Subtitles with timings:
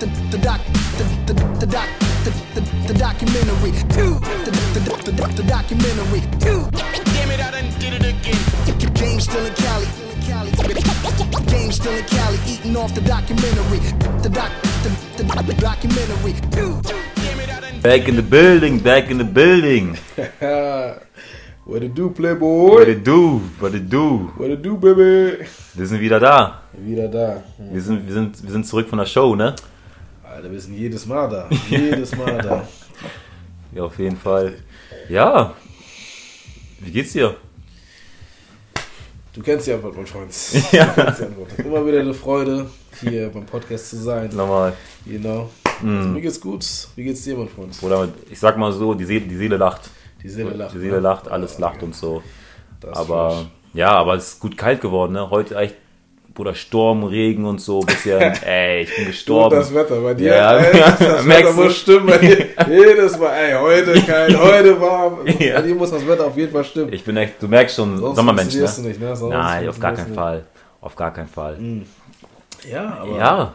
[0.00, 0.60] the, the doc,
[0.96, 1.88] the, the, the doc,
[2.24, 3.72] the, the, the documentary.
[3.72, 6.20] The, the, the, the, the documentary.
[6.38, 8.94] Damn it, I done did it again.
[8.94, 9.86] Game still in Cali.
[11.46, 13.78] Game still in Cali, eating off the documentary.
[14.22, 14.52] The doc,
[14.82, 16.32] the, the, the documentary.
[16.52, 19.98] Damn it, I done Back in the building, back in the building.
[21.64, 22.70] What it do, Playboy?
[22.70, 24.32] What it do, what it do.
[24.38, 25.44] What it do, baby?
[25.74, 26.62] Wir sind wieder da.
[26.72, 27.42] Wieder da.
[27.58, 29.54] Wir sind, wir sind, wir sind zurück von der Show, ne?
[30.38, 31.48] Alter, wir sind jedes Mal da.
[31.68, 32.68] Jedes Mal da.
[33.74, 34.54] Ja, auf jeden Fall.
[35.08, 35.52] Ja.
[36.78, 37.36] Wie geht's dir?
[39.32, 40.32] Du kennst die Antwort, mein Freund.
[40.72, 40.86] Ja.
[40.86, 41.58] Du kennst die Antwort.
[41.58, 42.70] Immer wieder eine Freude,
[43.00, 44.30] hier beim Podcast zu sein.
[44.32, 44.74] Nochmal.
[45.04, 45.50] You know.
[45.82, 45.96] Mhm.
[45.96, 46.64] Also, mir geht's gut.
[46.94, 47.76] Wie geht's dir, mein Freund?
[47.82, 49.90] Oder ich sag mal so, die Seele, die Seele lacht.
[50.22, 50.72] Die Seele lacht.
[50.72, 51.00] Die Seele ne?
[51.00, 52.22] lacht, alles Ja, lacht und so.
[52.92, 55.30] Aber ja, aber es ist gut kalt geworden, ne?
[55.30, 55.74] Heute echt,
[56.38, 59.56] Bruder, Sturm, Regen und so, bisschen, ey, ich bin gestorben.
[59.56, 60.56] das Wetter bei dir, Ja.
[60.56, 62.46] ey, das Wetter muss stimmen bei dir.
[62.68, 65.26] Jedes Mal, ey, heute kalt, heute warm.
[65.26, 65.56] Ja.
[65.56, 66.92] Bei dir muss das Wetter auf jeden Fall stimmen.
[66.92, 68.70] Ich bin echt, du merkst schon, Sonst Sommermensch, ne?
[68.76, 69.16] du nicht, ne?
[69.16, 70.44] Sonst Nein, auf gar keinen Fall.
[70.80, 71.58] Auf gar keinen Fall.
[71.58, 71.90] nicht.
[72.70, 73.54] Ja, aber Ja,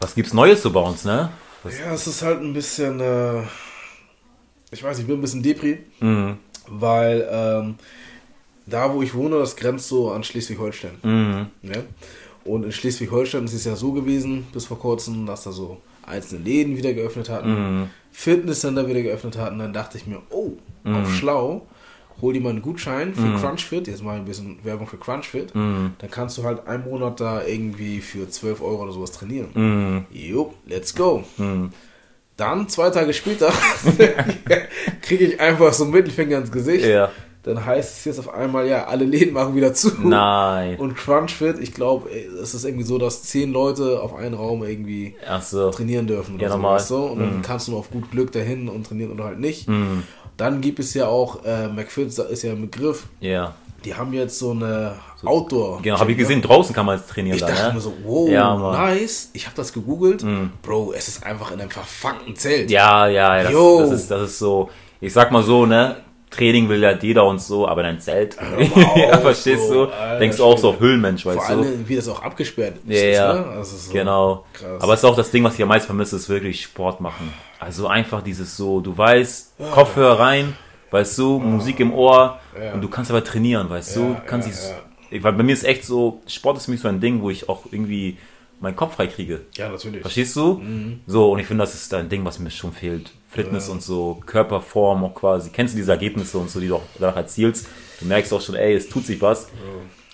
[0.00, 1.30] was gibt's Neues so bei uns, ne?
[1.62, 3.42] Ja, es ist halt ein bisschen, äh,
[4.72, 6.38] ich weiß, ich bin ein bisschen Depri, Mhm.
[6.68, 7.74] weil ähm,
[8.66, 10.98] da, wo ich wohne, das grenzt so an Schleswig-Holstein.
[11.04, 11.46] Mhm.
[11.62, 11.84] Ne?
[12.46, 16.44] Und in Schleswig-Holstein ist es ja so gewesen, bis vor kurzem, dass da so einzelne
[16.44, 17.90] Läden wieder geöffnet hatten, Mhm.
[18.12, 19.58] Fitnesscenter wieder geöffnet hatten.
[19.58, 20.52] Dann dachte ich mir, oh,
[20.84, 20.96] Mhm.
[20.96, 21.66] auf schlau,
[22.22, 23.88] hol dir mal einen Gutschein für CrunchFit.
[23.88, 25.54] Jetzt mal ein bisschen Werbung für CrunchFit.
[25.54, 25.92] Mhm.
[25.98, 29.48] Dann kannst du halt einen Monat da irgendwie für 12 Euro oder sowas trainieren.
[29.54, 30.04] Mhm.
[30.10, 31.24] Jo, let's go.
[31.36, 31.70] Mhm.
[32.38, 33.50] Dann, zwei Tage später,
[35.02, 36.84] kriege ich einfach so einen Mittelfinger ins Gesicht.
[36.86, 37.10] Ja.
[37.46, 39.92] Dann heißt es jetzt auf einmal, ja, alle Läden machen wieder zu.
[40.02, 40.76] Nein.
[40.78, 45.14] Und CrunchFit, ich glaube, es ist irgendwie so, dass zehn Leute auf einen Raum irgendwie
[45.40, 45.70] so.
[45.70, 46.34] trainieren dürfen.
[46.34, 46.84] Oder Ja, so, normal.
[46.88, 46.96] du?
[46.96, 47.42] Und dann Mhm.
[47.42, 49.68] kannst du nur auf gut Glück dahin und trainieren oder halt nicht.
[49.68, 50.02] Mhm.
[50.36, 53.54] Dann gibt es ja auch, äh, McFit ist ja ein Begriff, Ja.
[53.84, 55.80] die haben jetzt so eine Outdoor.
[55.82, 57.74] Genau, habe ich gesehen, draußen kann man jetzt trainieren Ich da, dachte ne?
[57.74, 59.30] mir so, wow, Ja, nice.
[59.32, 60.24] Ich habe das gegoogelt.
[60.24, 60.50] Mhm.
[60.62, 62.70] Bro, es ist einfach in einem verfuckten Zelt.
[62.72, 64.68] Ja, ja, ja, das, das, ist, das ist so,
[65.00, 65.96] ich sag mal so, ne?
[66.36, 68.36] Training will ja jeder und so, aber dein Zelt.
[68.40, 69.86] Mal ja, verstehst Bro.
[69.86, 69.92] du?
[69.92, 71.52] Alter Denkst du auch so auf Höhlenmensch, Vor weißt du?
[71.54, 73.02] allem, wie das auch abgesperrt ist.
[73.02, 73.46] Ja, ja, Ne?
[73.46, 74.44] Also so genau.
[74.52, 74.82] Krass.
[74.82, 77.32] Aber es ist auch das Ding, was ich am meisten vermisse, ist wirklich Sport machen.
[77.58, 80.56] Also einfach dieses so, du weißt, Kopfhörer rein,
[80.90, 82.38] weißt du, Musik im Ohr
[82.74, 85.84] und du kannst aber trainieren, weißt du, du kannst dich, weil bei mir ist echt
[85.84, 88.18] so, Sport ist für mich so ein Ding, wo ich auch irgendwie
[88.60, 89.42] meinen Kopf frei kriege.
[89.56, 90.00] ja, natürlich.
[90.00, 90.54] Verstehst du?
[90.54, 91.00] Mhm.
[91.06, 93.12] So, und ich finde, das ist ein Ding, was mir schon fehlt.
[93.30, 95.50] Fitness und so, Körperform auch quasi.
[95.50, 97.66] Kennst du diese Ergebnisse und so, die du auch danach erzielst?
[98.00, 99.48] Du merkst auch schon, ey, es tut sich was.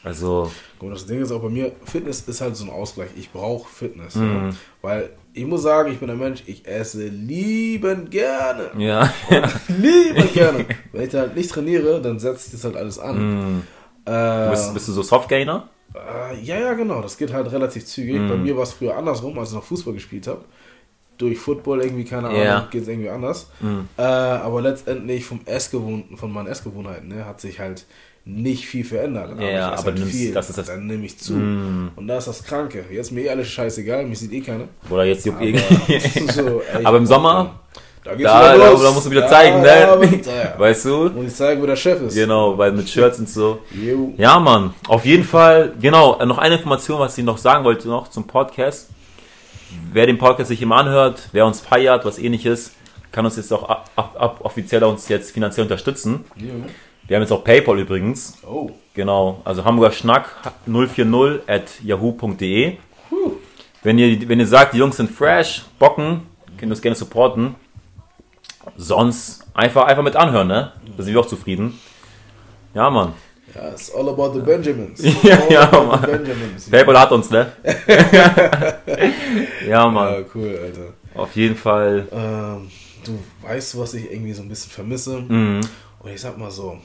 [0.03, 0.51] Also,
[0.81, 3.11] Und das Ding ist auch bei mir, Fitness ist halt so ein Ausgleich.
[3.17, 4.17] Ich brauche Fitness.
[4.17, 4.33] Mhm.
[4.51, 4.51] Ja.
[4.81, 8.71] Weil ich muss sagen, ich bin ein Mensch, ich esse liebend gerne.
[8.77, 9.13] ja.
[9.69, 10.67] Liebend gerne.
[10.91, 13.63] Wenn ich dann halt nicht trainiere, dann setze ich das halt alles an.
[14.05, 15.69] Äh, bist, bist du so Softgainer?
[15.95, 17.01] Äh, ja, ja, genau.
[17.03, 18.17] Das geht halt relativ zügig.
[18.21, 18.29] Mhm.
[18.29, 20.41] Bei mir war es früher andersrum, als ich noch Fußball gespielt habe.
[21.19, 22.69] Durch Football irgendwie, keine Ahnung, Ja.
[22.71, 23.49] geht es irgendwie anders.
[23.61, 23.89] Mhm.
[23.97, 27.85] Äh, aber letztendlich vom Essgewohnten, von meinen Essgewohnheiten, ne, hat sich halt
[28.25, 29.33] nicht viel verändert.
[29.33, 31.35] Dann Ja, aber du nimmst- das ist das- Dann nehme ich zu.
[31.35, 31.91] Mhm.
[31.97, 32.85] Und da ist das Kranke.
[32.91, 34.65] Jetzt ist mir eh alles scheißegal, mich sieht eh keiner.
[34.91, 35.99] Oder jetzt juckt irgendwie.
[36.33, 37.61] so, ey, Aber im Sommer,
[38.05, 39.99] da, da, wieder da, da musst du wieder zeigen, ne?
[40.59, 41.11] Weißt du?
[41.11, 42.15] Muss ich zeigen, wo der Chef ist.
[42.15, 43.61] Genau, weil mit Shirts und so.
[44.17, 47.89] Ja, Mann, auf jeden Fall, genau, äh, noch eine Information, was ich noch sagen wollte,
[47.89, 48.91] noch zum Podcast.
[49.93, 52.73] Wer den Podcast sich immer anhört, wer uns feiert, was ähnliches,
[53.13, 56.25] kann uns jetzt auch ab, ab, ab, offiziell uns jetzt finanziell unterstützen.
[57.07, 58.39] Wir haben jetzt auch PayPal übrigens.
[58.47, 58.71] Oh.
[58.95, 60.29] Genau, also Hamburger Schnack
[60.67, 62.79] 040 at yahoo.de.
[63.83, 66.23] Wenn ihr, wenn ihr sagt, die Jungs sind fresh, bocken,
[66.57, 67.55] könnt ihr uns gerne supporten.
[68.77, 70.73] Sonst einfach, einfach mit anhören, ne?
[70.97, 71.79] Da sind wir auch zufrieden.
[72.75, 73.15] Ja, Mann.
[73.55, 75.03] Ja, it's all about the Benjamins.
[75.23, 76.01] Ja, all ja, Mann.
[76.03, 76.71] Benjamins.
[76.71, 77.53] PayPal hat uns, ne?
[79.69, 80.15] ja, Mann.
[80.15, 80.95] Ja, cool, Alter.
[81.15, 82.09] Auf jeden Fall.
[82.11, 82.71] Ähm,
[83.05, 85.21] du weißt, was ich irgendwie so ein bisschen vermisse?
[85.21, 85.61] Mhm.
[86.01, 86.79] Und ich sag mal so,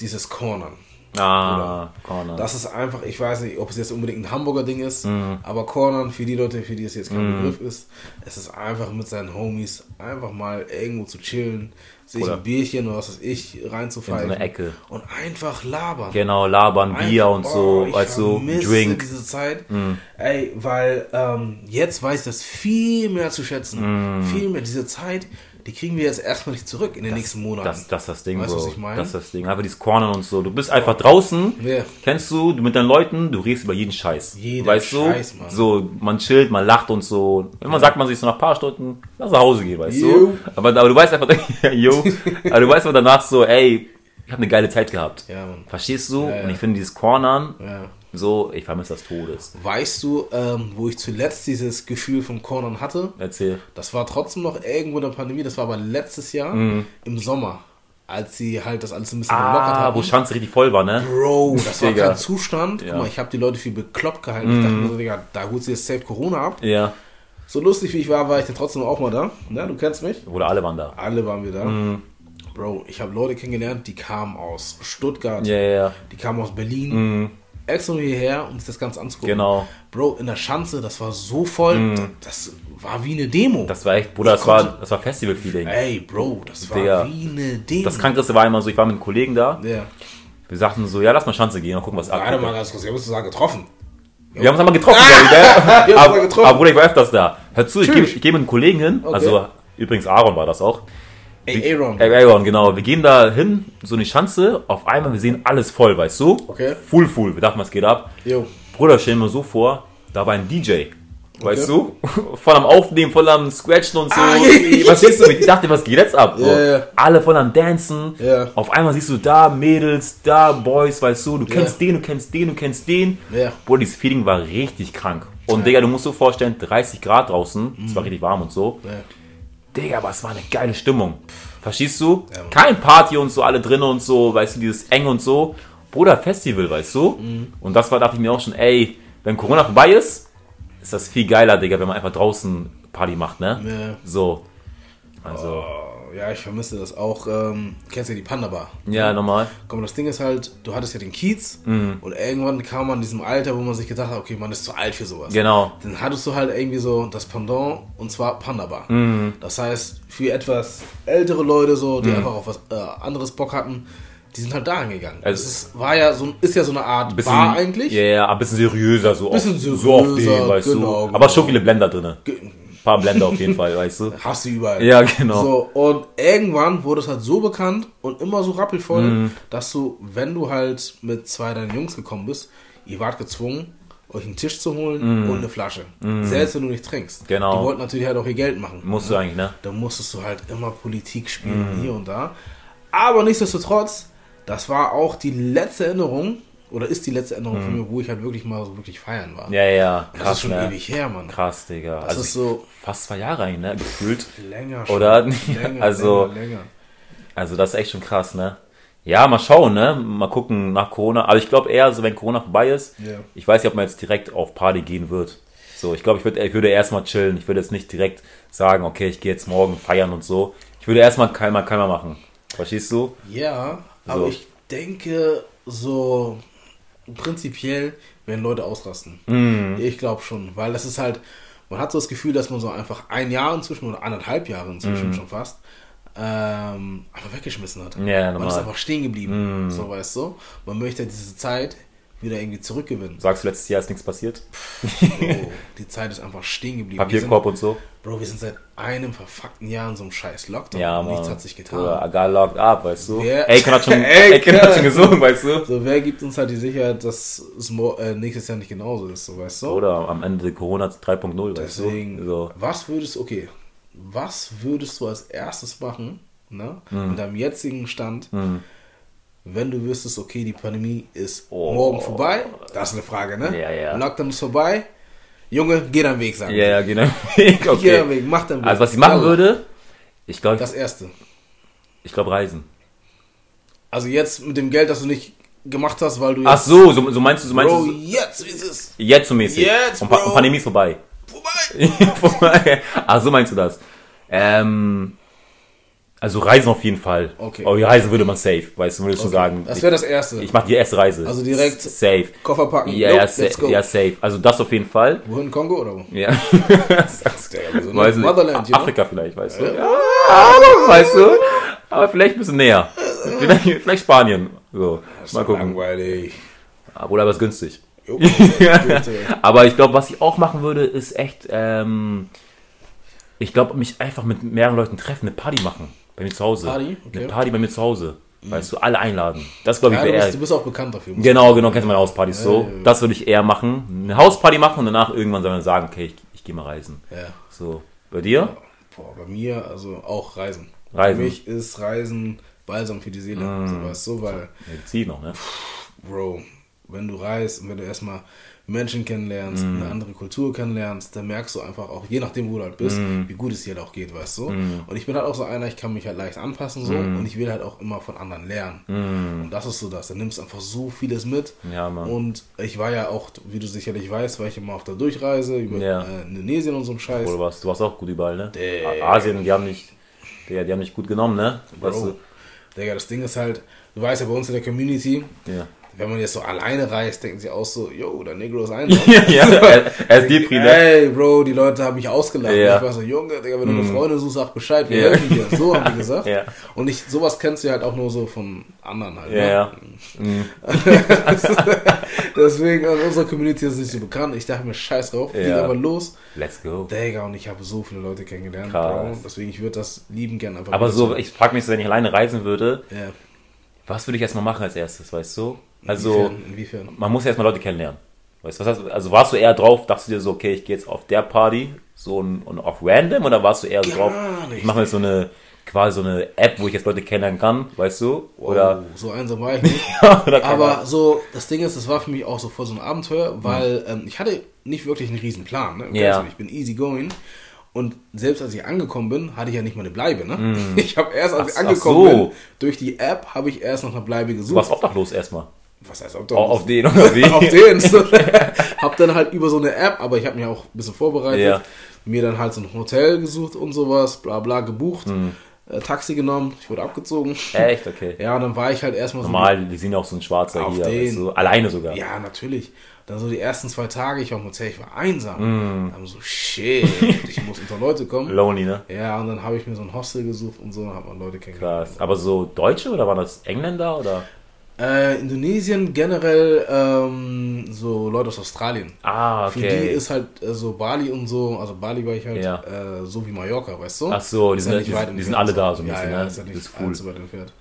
[0.00, 0.76] dieses Cornern.
[1.18, 2.36] Ah, Corner.
[2.36, 5.38] Das ist einfach, ich weiß nicht, ob es jetzt unbedingt ein Hamburger Ding ist, Mhm.
[5.42, 7.88] aber Cornern, für die Leute, für die es jetzt kein Begriff ist,
[8.24, 11.72] es ist einfach mit seinen Homies einfach mal irgendwo zu chillen,
[12.06, 14.72] sich Oder- ein Bierchen oder was weiß ich in so eine Ecke.
[14.88, 16.10] Und einfach labern.
[16.12, 18.98] Genau, labern, Bier Einfach, und so, oh, ich weißt du, vermisse Drink.
[19.00, 19.70] diese Zeit.
[19.70, 19.98] Mhm.
[20.16, 24.18] Ey, weil ähm, jetzt weiß ich das viel mehr zu schätzen.
[24.18, 24.24] Mhm.
[24.24, 25.26] Viel mehr diese Zeit,
[25.66, 27.66] die kriegen wir jetzt erstmal nicht zurück in den nächsten Monaten.
[27.68, 28.62] Das, das ist das Ding, Weißt du, Bro.
[28.64, 28.96] was ich meine?
[28.96, 29.46] Das ist das Ding.
[29.46, 30.42] Einfach dieses Cornern und so.
[30.42, 31.54] Du bist einfach draußen.
[31.64, 31.84] Ja.
[32.02, 34.36] Kennst du, du mit deinen Leuten, du redest über jeden Scheiß.
[34.38, 35.38] Jeden weißt Scheiß, du?
[35.42, 35.50] Mann.
[35.50, 37.50] So, man chillt, man lacht und so.
[37.60, 39.98] Wenn man sagt man sich so nach ein paar Stunden, lass nach Hause gehen, weißt
[40.00, 40.08] Jo.
[40.08, 40.38] du?
[40.56, 41.28] Aber, aber du weißt einfach,
[41.72, 42.04] yo,
[42.50, 43.88] aber du weißt einfach danach so, ey,
[44.26, 45.24] ich habe eine geile Zeit gehabt.
[45.28, 45.46] Ja.
[45.66, 46.24] Verstehst du?
[46.28, 46.42] Ja, ja.
[46.44, 47.84] Und ich finde dieses Cornern, Ja.
[48.12, 49.54] So, ich vermisse das Todes.
[49.62, 53.12] Weißt du, ähm, wo ich zuletzt dieses Gefühl vom Cornern hatte?
[53.18, 53.60] Erzähl.
[53.74, 57.60] Das war trotzdem noch irgendwo in der Pandemie, das war aber letztes Jahr im Sommer,
[58.06, 59.72] als sie halt das alles ein bisschen gelockert Mhm.
[59.72, 59.96] Ah, haben.
[59.96, 61.04] wo Schanze richtig voll war, ne?
[61.08, 62.08] Bro, das war Digga.
[62.08, 62.82] kein Zustand.
[62.82, 62.86] Ja.
[62.86, 62.90] Mhm.
[62.90, 64.56] Guck mal, ich habe die Leute für bekloppt gehalten.
[64.58, 66.56] Ich dachte mir so, Digga, da holt sie jetzt safe Corona ab.
[66.62, 66.92] Ja.
[67.46, 69.30] So lustig wie ich war, war ich dann trotzdem auch mal da.
[69.48, 70.26] Ne, du kennst mich.
[70.26, 70.92] Oder alle waren da.
[70.96, 71.64] Alle waren wir da.
[71.64, 72.02] Mhm.
[72.54, 75.92] Bro, ich habe Leute kennengelernt, die kamen aus Stuttgart, Ja, ja, ja.
[76.10, 77.30] die kamen aus Berlin,
[77.72, 79.34] extra nur hierher, um sich das Ganze anzugucken.
[79.34, 79.66] Genau.
[79.90, 83.64] Bro, in der Schanze, das war so voll, das war wie eine Demo.
[83.66, 85.66] Das war echt, Bruder, das war, das war Festival-Feeling.
[85.66, 87.06] Ey, Bro, das war Digga.
[87.06, 87.84] wie eine Demo.
[87.84, 89.60] Das Krankeste war immer so, ich war mit einem Kollegen da.
[89.62, 89.86] Ja.
[90.48, 92.40] Wir sagten so, ja, lass mal Schanze gehen und gucken, was Warte abgeht.
[92.42, 93.66] mal ganz kurz, wir haben uns sogar getroffen.
[94.32, 97.36] Wir haben uns einmal getroffen, glaub ich, aber, aber Bruder, ich war öfters da.
[97.52, 98.16] Hör zu, ich gehe Tschüss.
[98.16, 99.00] ich geh mit einem Kollegen hin.
[99.02, 99.14] Okay.
[99.14, 99.46] Also,
[99.76, 100.82] übrigens Aaron war das auch.
[101.48, 102.00] Aaron.
[102.00, 102.74] Aaron, genau.
[102.76, 104.62] Wir gehen da hin, so eine Schanze.
[104.68, 106.36] Auf einmal, wir sehen alles voll, weißt du?
[106.48, 106.74] Okay.
[106.88, 107.34] Full, full.
[107.34, 108.10] Wir dachten, was geht ab?
[108.24, 108.46] Jo.
[108.76, 110.84] Bruder, stell mal so vor, da war ein DJ.
[111.42, 111.96] Weißt du?
[112.34, 114.20] Voll am Aufnehmen, voll am Scratchen und so.
[114.20, 114.36] Ah,
[114.84, 115.30] Verstehst du?
[115.30, 116.36] Ich dachte, was geht jetzt ab?
[116.38, 116.86] Ja, ja.
[116.94, 118.14] Alle voll am Dancen.
[118.18, 118.48] Ja.
[118.54, 121.38] Auf einmal siehst du da Mädels, da Boys, weißt du?
[121.38, 123.16] Du kennst den, du kennst den, du kennst den.
[123.34, 123.52] Ja.
[123.64, 125.26] Bruder, dieses Feeling war richtig krank.
[125.46, 127.72] Und Digga, du musst dir vorstellen, 30 Grad draußen.
[127.86, 127.96] Es Mhm.
[127.96, 128.78] war richtig warm und so.
[128.84, 128.90] Ja.
[129.76, 131.18] Digga, aber es war eine geile Stimmung.
[131.62, 132.26] Verstehst du?
[132.50, 135.54] Kein Party und so, alle drinnen und so, weißt du, dieses eng und so.
[135.90, 137.18] Bruder, Festival, weißt du?
[137.20, 137.52] Mhm.
[137.60, 140.28] Und das war, dachte ich mir auch schon, ey, wenn Corona vorbei ist,
[140.82, 143.60] ist das viel geiler, Digga, wenn man einfach draußen Party macht, ne?
[143.64, 143.96] Ja.
[144.04, 144.44] So.
[145.22, 147.26] Also, Oh, ja, ich vermisse das auch.
[147.26, 148.70] Ähm, kennst ja die Panda Bar.
[148.86, 149.46] ja, normal.
[149.68, 151.98] Komm, das Ding ist halt, du hattest ja den Kiez Mhm.
[152.00, 154.64] und irgendwann kam man in diesem Alter, wo man sich gedacht hat, okay, man ist
[154.64, 155.32] zu alt für sowas.
[155.32, 155.72] Genau.
[155.82, 158.84] Dann hattest du halt irgendwie so das Pendant und zwar Panda Bar.
[158.90, 159.34] Mhm.
[159.40, 163.86] Das heißt, für etwas ältere Leute so, die einfach auf was äh, anderes Bock hatten,
[164.36, 165.24] die sind halt da hingegangen.
[165.24, 167.92] Also- es ist, war ja so, ist ja so eine Art Bisschen, Bar eigentlich.
[167.92, 171.08] Ja, ja, ein bisschen seriöser, so, Bisschen auf, so auf seriöser, den, weißt genau, du.
[171.08, 171.28] Aber genau.
[171.28, 172.14] schon viele Blender drin.
[172.22, 172.40] Ge-
[172.84, 174.12] paar Blender auf jeden Fall, weißt du.
[174.24, 174.82] Hast du überall.
[174.82, 175.42] Ja, genau.
[175.42, 179.30] So, und irgendwann wurde es halt so bekannt und immer so rappelvoll, Mhm.
[179.50, 182.50] dass du, wenn du halt mit zwei deinen Jungs gekommen bist,
[182.86, 183.74] ihr wart gezwungen,
[184.12, 185.82] euch einen Tisch zu holen und eine Flasche.
[186.22, 187.28] Selbst wenn du nicht trinkst.
[187.28, 187.58] Genau.
[187.58, 188.82] Die wollten natürlich halt auch ihr Geld machen.
[188.84, 189.54] Musst du eigentlich, ne?
[189.62, 191.82] Da musstest du halt immer Politik spielen, Mhm.
[191.82, 192.34] hier und da.
[192.90, 194.08] Aber nichtsdestotrotz,
[194.46, 196.38] das war auch die letzte Erinnerung,
[196.70, 199.36] oder ist die letzte Erinnerung von mir, wo ich halt wirklich mal so wirklich feiern
[199.36, 199.48] war.
[199.48, 199.52] Mhm.
[199.54, 200.66] Ja, ja, das krass, ist schon ne?
[200.66, 201.28] ewig her, Mann.
[201.28, 202.00] Krass, Digga.
[202.00, 203.76] Das also ist so fast zwei Jahre eigentlich, ne?
[203.76, 204.26] Gefühlt.
[204.48, 204.96] länger schon.
[204.96, 205.22] Oder?
[205.22, 206.58] Länger, Also- länger, länger.
[207.34, 208.56] Also das ist echt schon krass, ne?
[209.04, 209.94] Ja, mal schauen, ne?
[209.94, 211.24] Mal gucken nach Corona.
[211.24, 213.18] Aber ich glaube eher, so wenn Corona vorbei ist, Ja.
[213.34, 215.38] ich weiß nicht, ob man jetzt direkt auf Party gehen wird.
[215.76, 217.38] So, ich glaube, ich, würd, ich würde erstmal chillen.
[217.38, 220.54] Ich würde jetzt nicht direkt sagen, okay, ich gehe jetzt morgen feiern und so.
[220.80, 222.18] Ich würde erstmal keiner, keiner machen.
[222.54, 223.16] Verstehst du?
[223.30, 224.28] Ja, aber So.
[224.28, 226.36] ich denke, so
[227.14, 227.94] prinzipiell
[228.26, 229.20] werden Leute ausrasten.
[229.26, 229.76] Mhm.
[229.78, 231.20] Ich glaube schon, weil das ist halt,
[231.68, 234.70] man hat so das Gefühl, dass man so einfach ein Jahr inzwischen oder anderthalb Jahre
[234.70, 235.58] inzwischen schon fast
[236.16, 237.96] ähm, einfach weggeschmissen hat.
[237.96, 238.08] Mhm.
[238.08, 238.48] Ja, man normal.
[238.48, 238.52] Mhm.
[238.52, 240.36] ist einfach stehen geblieben, so weißt du.
[240.66, 241.76] Man möchte diese Zeit
[242.20, 243.18] wieder irgendwie zurückgewinnen.
[243.18, 244.42] Sagst du, letztes Jahr ist nichts passiert?
[244.82, 246.98] Bro, die Zeit ist einfach stehen geblieben.
[246.98, 247.72] Papierkorb und so?
[247.72, 250.80] Sind, Bro, wir sind seit einem verfuckten Jahr in so einem scheiß Lockdown.
[250.80, 251.12] Ja, Mann.
[251.12, 251.80] Nichts hat sich getan.
[251.80, 253.22] Oder Agar locked up, weißt du?
[253.22, 255.64] Wer- Aiken hat schon, Ey, Aiken hat schon gesungen, weißt du?
[255.64, 259.24] So, wer gibt uns halt die Sicherheit, dass es äh, nächstes Jahr nicht genauso ist,
[259.26, 259.66] so weißt du?
[259.68, 262.24] Oder am Ende Corona 3.0, weißt Deswegen, du?
[262.24, 262.50] So.
[262.56, 263.48] was würdest du, okay,
[263.94, 267.10] was würdest du als erstes machen, ne, Hm.
[267.10, 268.28] mit deinem jetzigen Stand,
[269.44, 271.72] wenn du wüsstest, okay, die Pandemie ist Oh.
[271.72, 272.44] morgen vorbei?
[272.74, 273.58] Das ist eine Frage, ne?
[273.58, 273.96] Ja, ja.
[273.96, 274.84] Lockdown ist vorbei.
[275.48, 276.54] Junge, geh deinen Weg, sagen.
[276.54, 276.82] Ja, ja.
[277.36, 277.98] Geh okay.
[277.98, 278.68] deinen Weg, mach deinen Weg.
[278.68, 279.64] Also was ich machen würde,
[280.26, 281.10] ich glaube, Das erste.
[282.04, 282.62] ich glaube reisen.
[283.90, 285.32] Also jetzt mit dem Geld, das du nicht
[285.66, 287.92] gemacht hast, weil du Ach jetzt, so, so, so meinst du, so meinst Bro, du,
[287.92, 288.94] jetzt, wie ist es?
[288.98, 289.66] jetzt so mäßig.
[289.66, 290.24] Jetzt, und, Bro.
[290.26, 290.96] und Pandemie ist vorbei.
[291.26, 291.88] Vorbei.
[292.20, 292.82] vorbei.
[293.06, 293.80] Ach so meinst du das.
[294.30, 295.16] Ähm,
[296.20, 297.32] also reisen auf jeden Fall.
[297.38, 297.64] Okay.
[297.64, 299.36] Aber reisen würde man safe, weißt du, würdest du Okay.
[299.36, 299.64] sagen.
[299.66, 300.36] Das wäre das erste.
[300.36, 301.26] ich, ich mache die erste Reise.
[301.26, 302.26] Also direkt safe.
[302.42, 302.90] Koffer packen.
[302.92, 304.16] Ja, Nope, ja, sa ja, safe.
[304.20, 305.22] Also das auf jeden Fall.
[305.26, 306.04] Wohin, Kongo oder wo?
[306.12, 306.30] Ja.
[307.08, 308.24] Sagst- wir sind Weiß nicht.
[308.24, 308.76] Motherland, know?
[308.76, 309.64] Afrika vielleicht, weißt du?
[309.64, 309.88] Ja,
[310.88, 311.28] weißt du?
[311.88, 312.88] Aber vielleicht ein bisschen näher.
[313.38, 314.50] Vielleicht, vielleicht Spanien.
[314.72, 315.60] So, mal gucken.
[315.74, 316.34] Langweilig.
[317.08, 317.80] Oder aber ist günstig.
[318.06, 318.18] Jo.
[319.42, 322.28] Aber ich glaube, was ich auch machen würde, ist echt, ähm,
[323.38, 325.88] Ich glaube, mich einfach mit mehreren Leuten treffen, eine Party machen.
[326.20, 326.66] Bei mir zu Hause.
[326.66, 326.96] Party?
[327.06, 327.18] Okay.
[327.18, 328.16] Eine Party bei mir zu Hause.
[328.42, 329.44] Weißt du, alle einladen.
[329.64, 331.14] Das glaube ich Ja, du, wäre bist, du bist auch bekannt dafür.
[331.14, 332.62] Genau, genau, kennst du meine Hauspartys so.
[332.62, 332.82] Ja, ja, ja.
[332.84, 334.02] Das würde ich eher machen.
[334.04, 337.00] Eine Hausparty machen und danach irgendwann soll man sagen, okay, ich, ich gehe mal reisen.
[337.10, 337.28] Ja.
[337.48, 337.82] So.
[338.10, 338.56] Bei dir?
[338.96, 340.68] Boah, bei mir, also auch Reisen.
[340.92, 341.16] Reisen.
[341.16, 343.40] Für mich ist Reisen Balsam für die Seele.
[343.66, 345.32] So, weißt du, weil, Medizin noch, ne?
[346.02, 346.42] Bro,
[346.88, 348.22] wenn du reist und wenn du erstmal
[348.70, 349.82] Menschen kennenlernst, Mhm.
[349.82, 352.98] eine andere Kultur kennenlernst, dann merkst du einfach auch, je nachdem, wo du halt bist,
[352.98, 353.28] Mhm.
[353.28, 354.46] wie gut es dir halt auch geht, weißt du?
[354.48, 357.18] Und ich bin halt auch so einer, ich kann mich halt leicht anpassen so Mhm.
[357.18, 358.80] und ich will halt auch immer von anderen lernen.
[359.42, 360.08] Und das ist so das.
[360.08, 361.52] Dann nimmst du einfach so vieles mit.
[361.72, 361.88] Ja.
[361.88, 365.56] Und ich war ja auch, wie du sicherlich weißt, war ich immer auf der Durchreise
[365.58, 366.02] über Ja.
[366.02, 367.28] äh, Indonesien und so ein Scheiß.
[367.28, 368.52] Oder warst, du warst auch gut überall, ne?
[368.54, 369.90] Der- Asien, die haben nicht,
[370.48, 371.60] die, die haben nicht gut genommen, ne?
[371.80, 372.16] Weißt Bro,
[372.76, 373.62] Digga, das Ding ist halt,
[373.96, 375.52] du weißt ja bei uns in der Community, du?
[375.52, 375.66] Ja.
[376.00, 378.98] Wenn man jetzt so alleine reist, denken sie auch so, yo, der Negro ist einsam.
[379.28, 380.68] ja, er, er ist Depri, ne?
[380.72, 382.54] Ey, Bro, die Leute haben mich ausgelacht.
[382.54, 382.76] Ja.
[382.76, 385.08] Ich war so, Junge, Digga, wenn du eine Freundin suchst, sag Bescheid, wir Ja.
[385.10, 385.56] helfen dir.
[385.56, 386.26] So haben die gesagt.
[386.26, 386.44] Ja.
[386.74, 389.30] Und ich, sowas kennst du halt auch nur so von anderen halt.
[389.32, 389.50] Ja, ne?
[389.50, 389.72] ja.
[392.36, 394.34] Deswegen, in unserer Community ist es nicht so bekannt.
[394.36, 395.40] Ich dachte mir, scheiß drauf, Ja.
[395.42, 396.16] ging aber los.
[396.34, 396.88] Let's go.
[396.90, 398.92] Digga, und ich habe so viele Leute kennengelernt, Krass.
[399.16, 399.16] Bro.
[399.24, 401.86] Deswegen, ich würde das lieben gern einfach Aber so, ich frage mich so, wenn ich
[401.86, 403.10] alleine reisen würde, Ja.
[403.86, 405.58] was würde ich erstmal machen als erstes, weißt du?
[405.86, 406.44] Also, Inwiefern?
[406.46, 406.88] Inwiefern?
[406.96, 407.98] man muss ja erstmal Leute kennenlernen.
[408.42, 410.64] Weißt du, was heißt, also warst du eher drauf, dachtest du dir so, okay, ich
[410.64, 413.90] gehe jetzt auf der Party, so und, und auf random, oder warst du eher so
[413.90, 414.12] Gar drauf,
[414.48, 414.58] nicht.
[414.60, 415.28] ich mache mir so eine,
[415.66, 418.30] quasi so eine App, wo ich jetzt Leute kennenlernen kann, weißt du?
[418.38, 419.80] Oder, Oh, so einsam war ich nicht.
[420.42, 423.42] Aber so, das Ding ist, das war für mich auch so voll so ein Abenteuer,
[423.44, 425.76] weil ähm, ich hatte nicht wirklich einen riesen Plan.
[425.78, 425.88] Ne?
[426.00, 426.24] Ja.
[426.28, 427.10] Ich bin easy going.
[427.72, 430.26] Und selbst als ich angekommen bin, hatte ich ja nicht mal eine Bleibe.
[430.26, 430.56] Ne?
[430.76, 432.16] Ich habe erst, als ich Ach- ach angekommen so.
[432.26, 434.56] bin, durch die App, habe ich erst nach einer Bleibe du gesucht.
[434.56, 435.46] warst obdachlos erstmal.
[435.88, 436.50] Was heißt Obdachlos?
[436.50, 437.24] Auf den oder wie?
[437.24, 437.80] auf den.
[437.80, 438.04] So.
[438.78, 441.40] hab dann halt über so eine App, aber ich habe mir auch ein bisschen vorbereitet,
[441.40, 441.60] Ja.
[442.04, 445.32] mir dann halt so ein Hotel gesucht und sowas, bla bla gebucht, Mhm.
[445.70, 447.34] äh, Taxi genommen, ich wurde abgezogen.
[447.54, 448.14] Echt, okay.
[448.20, 449.30] Ja, und dann war ich halt erstmal so.
[449.30, 451.14] Normal, die sind auch so ein Schwarzer Auf hier, den.
[451.16, 451.30] du?
[451.30, 451.96] alleine sogar.
[451.96, 452.72] Ja, natürlich.
[453.06, 455.86] Dann so die ersten zwei Tage, ich war im Hotel, ich war einsam.
[455.88, 455.90] Mm.
[455.92, 456.84] Dann so, shit,
[457.28, 458.28] ich muss unter Leute kommen.
[458.32, 458.82] Lonely, ne?
[458.88, 461.18] Ja, und dann habe ich mir so ein Hostel gesucht und so, dann hat man
[461.18, 461.88] Leute kennengelernt.
[461.88, 461.98] Krass.
[462.00, 464.22] Aber so Deutsche oder waren das Engländer oder?
[464.80, 468.92] Äh, Indonesien generell ähm, so Leute aus Australien.
[469.02, 469.92] Ah, Für die okay.
[469.92, 472.62] ist halt äh, so Bali und so, also Bali war ich halt Ja.
[472.62, 474.10] äh, so wie Mallorca, weißt du?
[474.12, 476.10] Ach so, die sind- ja nicht die- die sind alle da so ein ja, bisschen,
[476.12, 476.26] ja, ne?
[476.28, 476.82] ist ja nicht Das ist cool.
[476.84, 476.88] Mhm.
[476.92, 477.52] allzu weit entfernt.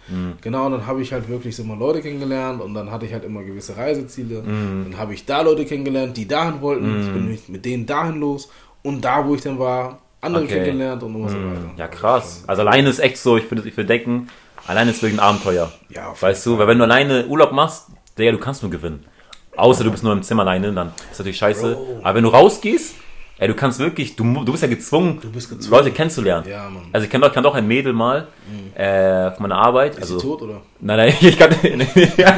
[0.42, 3.12] Genau, und dann habe ich halt wirklich so immer Leute kennengelernt und dann hatte ich
[3.12, 4.42] halt immer gewisse Reiseziele.
[4.42, 4.92] Mhm.
[4.92, 7.02] Dann habe ich da Leute kennengelernt, die dahin wollten.
[7.02, 8.50] Ich bin mit- mit denen dahin los
[8.82, 10.60] und da, wo ich dann war, andere Okay.
[10.60, 10.64] Mhm.
[10.64, 11.72] kennengelernt und so weiter.
[11.78, 12.44] Ja, krass.
[12.48, 14.28] Also alleine ist echt so, ich würde ich würd denken,
[14.70, 15.72] alleine ist wirklich ein Abenteuer.
[15.90, 19.06] Ja, Weißt du, weil wenn du alleine Urlaub machst, Digga, du kannst nur gewinnen.
[19.58, 21.74] Außer du bist nur im Zimmer alleine, dann ist natürlich scheiße.
[21.74, 22.00] Bro.
[22.04, 22.96] Aber wenn du rausgehst,
[23.40, 25.72] ey, du kannst wirklich, du, du bist ja gezwungen, Du bist gezwungen.
[25.84, 26.46] Leute kennenzulernen.
[26.50, 26.84] Ja, Mann.
[26.94, 28.28] Also ich kenne doch, kenn doch ein Mädel mal
[28.76, 29.94] äh, von meiner Arbeit.
[29.96, 30.62] Ist also, sie tot oder?
[30.80, 31.52] Nein, nein, ich kann.
[31.52, 31.78] Äh,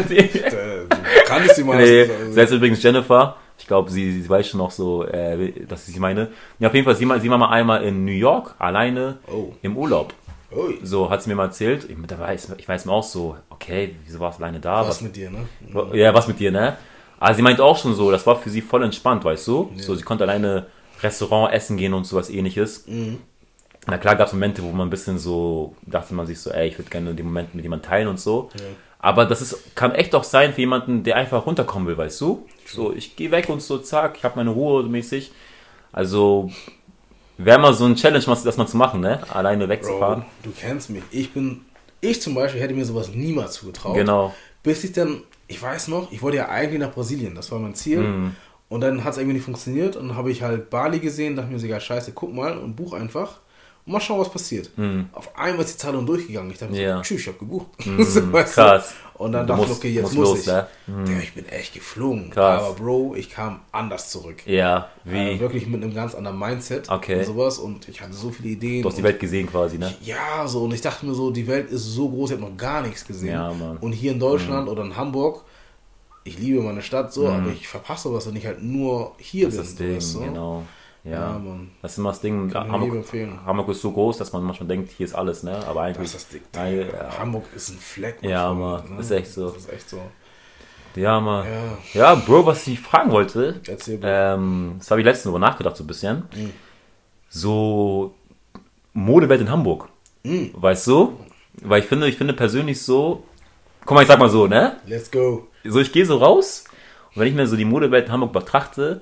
[0.09, 0.87] du
[1.27, 1.77] kanntest sie mal.
[1.77, 3.35] nee, also- heißt übrigens Jennifer.
[3.59, 6.29] Ich glaube, sie, sie weiß schon noch so, äh, dass ich sie meine.
[6.57, 9.53] Ja, auf jeden Fall, sie, mal- sie war mal einmal in New York, alleine Oh.
[9.61, 10.13] im Urlaub.
[10.55, 11.87] Ui, So hat sie mir mal erzählt.
[11.89, 14.87] Ich, da weiß, ich weiß mir auch so, okay, wieso warst du alleine da?
[14.87, 15.47] was mit dir, ne?
[15.93, 16.77] Ja, was mit dir, ne?
[17.19, 19.71] Aber sie meinte auch schon so, das war für sie voll entspannt, weißt du?
[19.77, 20.65] So, sie konnte alleine
[21.01, 22.85] Restaurant essen gehen und sowas ähnliches.
[23.87, 26.67] Na klar gab es Momente, wo man ein bisschen so, dachte man sich so, ey,
[26.67, 28.49] ich würde gerne den Moment mit jemandem teilen und so.
[28.99, 32.45] Aber das ist, kann echt auch sein für jemanden, der einfach runterkommen will, weißt du?
[32.65, 35.31] So, ich gehe weg und so, zack, ich habe meine Ruhe mäßig.
[35.91, 36.51] Also,
[37.45, 39.21] wäre mal so ein Challenge, das mal zu machen, ne?
[39.33, 40.25] Alleine Bro, wegzufahren.
[40.43, 41.03] du kennst mich.
[41.11, 41.61] Ich bin,
[41.99, 43.95] ich zum Beispiel hätte mir sowas niemals zugetraut.
[43.95, 44.33] Genau.
[44.63, 47.75] Bis ich dann, ich weiß noch, ich wollte ja eigentlich nach Brasilien, das war mein
[47.75, 47.99] Ziel.
[48.01, 48.35] Mhm.
[48.69, 51.51] Und dann hat es irgendwie nicht funktioniert und dann habe ich halt Bali gesehen, dachte
[51.51, 53.39] mir ja scheiße, guck mal und buch einfach.
[53.85, 54.69] Und mal schauen, was passiert.
[55.13, 56.51] Auf einmal ist die Zahlung durchgegangen.
[56.51, 56.79] Ich dachte Mhm.
[56.79, 56.93] Ja.
[56.95, 56.97] Mhm.
[56.99, 57.67] so, tschüss, ich habe gebucht.
[57.99, 58.61] So, weißt du?
[58.61, 58.93] krass.
[59.15, 60.47] Und dann Du dachte ich, okay, jetzt muss los, ich.
[60.47, 60.67] ne?
[60.87, 62.31] Ja, ich bin echt geflogen.
[62.31, 62.63] Krass.
[62.63, 64.37] Aber Bro, ich kam anders zurück.
[64.47, 65.17] Ja, wie?
[65.33, 67.19] Äh, wirklich mit einem ganz anderen Mindset Okay.
[67.19, 67.59] und sowas.
[67.59, 68.81] Und ich hatte so viele Ideen.
[68.81, 69.93] du hast die Welt gesehen quasi, ne?
[70.01, 72.57] ja, so, und ich dachte mir so, die Welt ist so groß, ich habe noch
[72.57, 73.33] gar nichts gesehen.
[73.33, 73.73] Ja, Mann.
[73.73, 73.77] Mhm.
[73.81, 75.43] Und hier in Deutschland oder in Hamburg,
[76.23, 79.55] ich liebe meine Stadt so, aber ich verpasse was, wenn ich halt nur hier Mhm.
[79.57, 79.95] Das ist bin.
[79.95, 80.63] das Ding, so, genau.
[81.03, 81.71] Ja, Ja, Mann.
[81.81, 82.53] das ist immer das Ding.
[82.53, 83.05] Hamburg.
[83.45, 85.59] Hamburg ist so groß, dass man manchmal denkt, hier ist alles, ne?
[85.67, 86.11] Aber eigentlich.
[86.11, 86.41] Das ist das Ding.
[86.53, 87.17] Nein, ja.
[87.19, 88.17] Hamburg ist ein Fleck.
[88.21, 89.47] Ja, Mann, ist echt so.
[89.49, 89.99] Das ist echt so.
[90.95, 91.45] Ja, mal.
[91.93, 91.99] Ja.
[92.01, 94.07] Ja, Bro, was ich fragen wollte, Erzähl, Bro.
[94.09, 96.23] ähm, das habe ich letztens über nachgedacht, so ein bisschen.
[97.29, 98.13] So
[98.93, 99.87] Modewelt in Hamburg.
[100.23, 100.51] Mhm.
[100.53, 101.17] Weißt du?
[101.61, 103.23] Weil ich finde, ich finde persönlich so,
[103.85, 104.77] guck mal, ich sag mal so, ne?
[104.85, 105.47] Let's go.
[105.63, 106.65] So, ich gehe so raus
[107.13, 109.01] Und wenn ich mir so die Modewelt in Hamburg betrachte,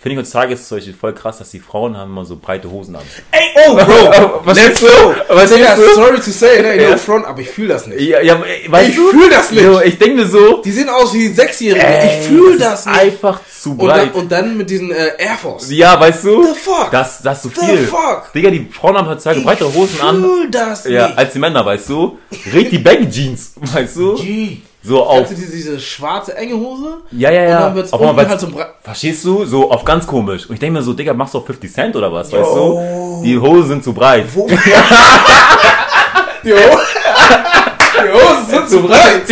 [0.00, 0.40] finde ich zum
[0.76, 3.02] Beispiel voll krass, dass die Frauen haben immer so breite Hosen an.
[3.32, 4.86] Ey, oh, Bro, Was let's go.
[5.28, 6.90] Was Digga, sorry to say, ne, Ja.
[6.90, 8.00] no front, aber ich fühle das nicht.
[8.00, 9.08] Ja, ja, weißt Ich du?
[9.10, 9.64] fühl das nicht.
[9.64, 11.84] So, ich denke mir so, Die sehen aus wie Sechsjährige.
[11.84, 12.94] ey, ich fühle das das nicht.
[13.00, 14.14] einfach zu Und dann, breit.
[14.14, 15.68] und dann mit diesen äh, Air Force.
[15.72, 16.44] ja, weißt du?
[16.44, 16.92] The fuck?
[16.92, 17.86] Das, das ist zu The viel.
[17.88, 18.32] fuck?
[18.34, 20.20] Digga, die Frauen haben heutzutage breitere Hosen an.
[20.20, 21.18] Ich fühle das Ja, nicht.
[21.18, 22.20] als die Männer, weißt du?
[22.54, 24.14] Red die Baggy Jeans, weißt du?
[24.14, 24.58] G.
[24.82, 25.16] So auf.
[25.18, 26.98] Kennst du diese, diese schwarze, enge Hose?
[27.10, 27.60] Ja, ja, Und ja.
[27.60, 28.68] dann wird's Auf einmal halt so breit.
[28.80, 29.44] Verstehst du?
[29.44, 30.46] So auf ganz komisch.
[30.46, 32.74] Und ich denke mir so, Digga, machst du auf 50 Cent oder was, weißt Yo.
[33.18, 33.22] du?
[33.24, 34.26] Die Hosen sind zu breit.
[34.32, 34.46] Wo?
[36.44, 36.52] die
[38.12, 39.28] Hosen sind zu breit.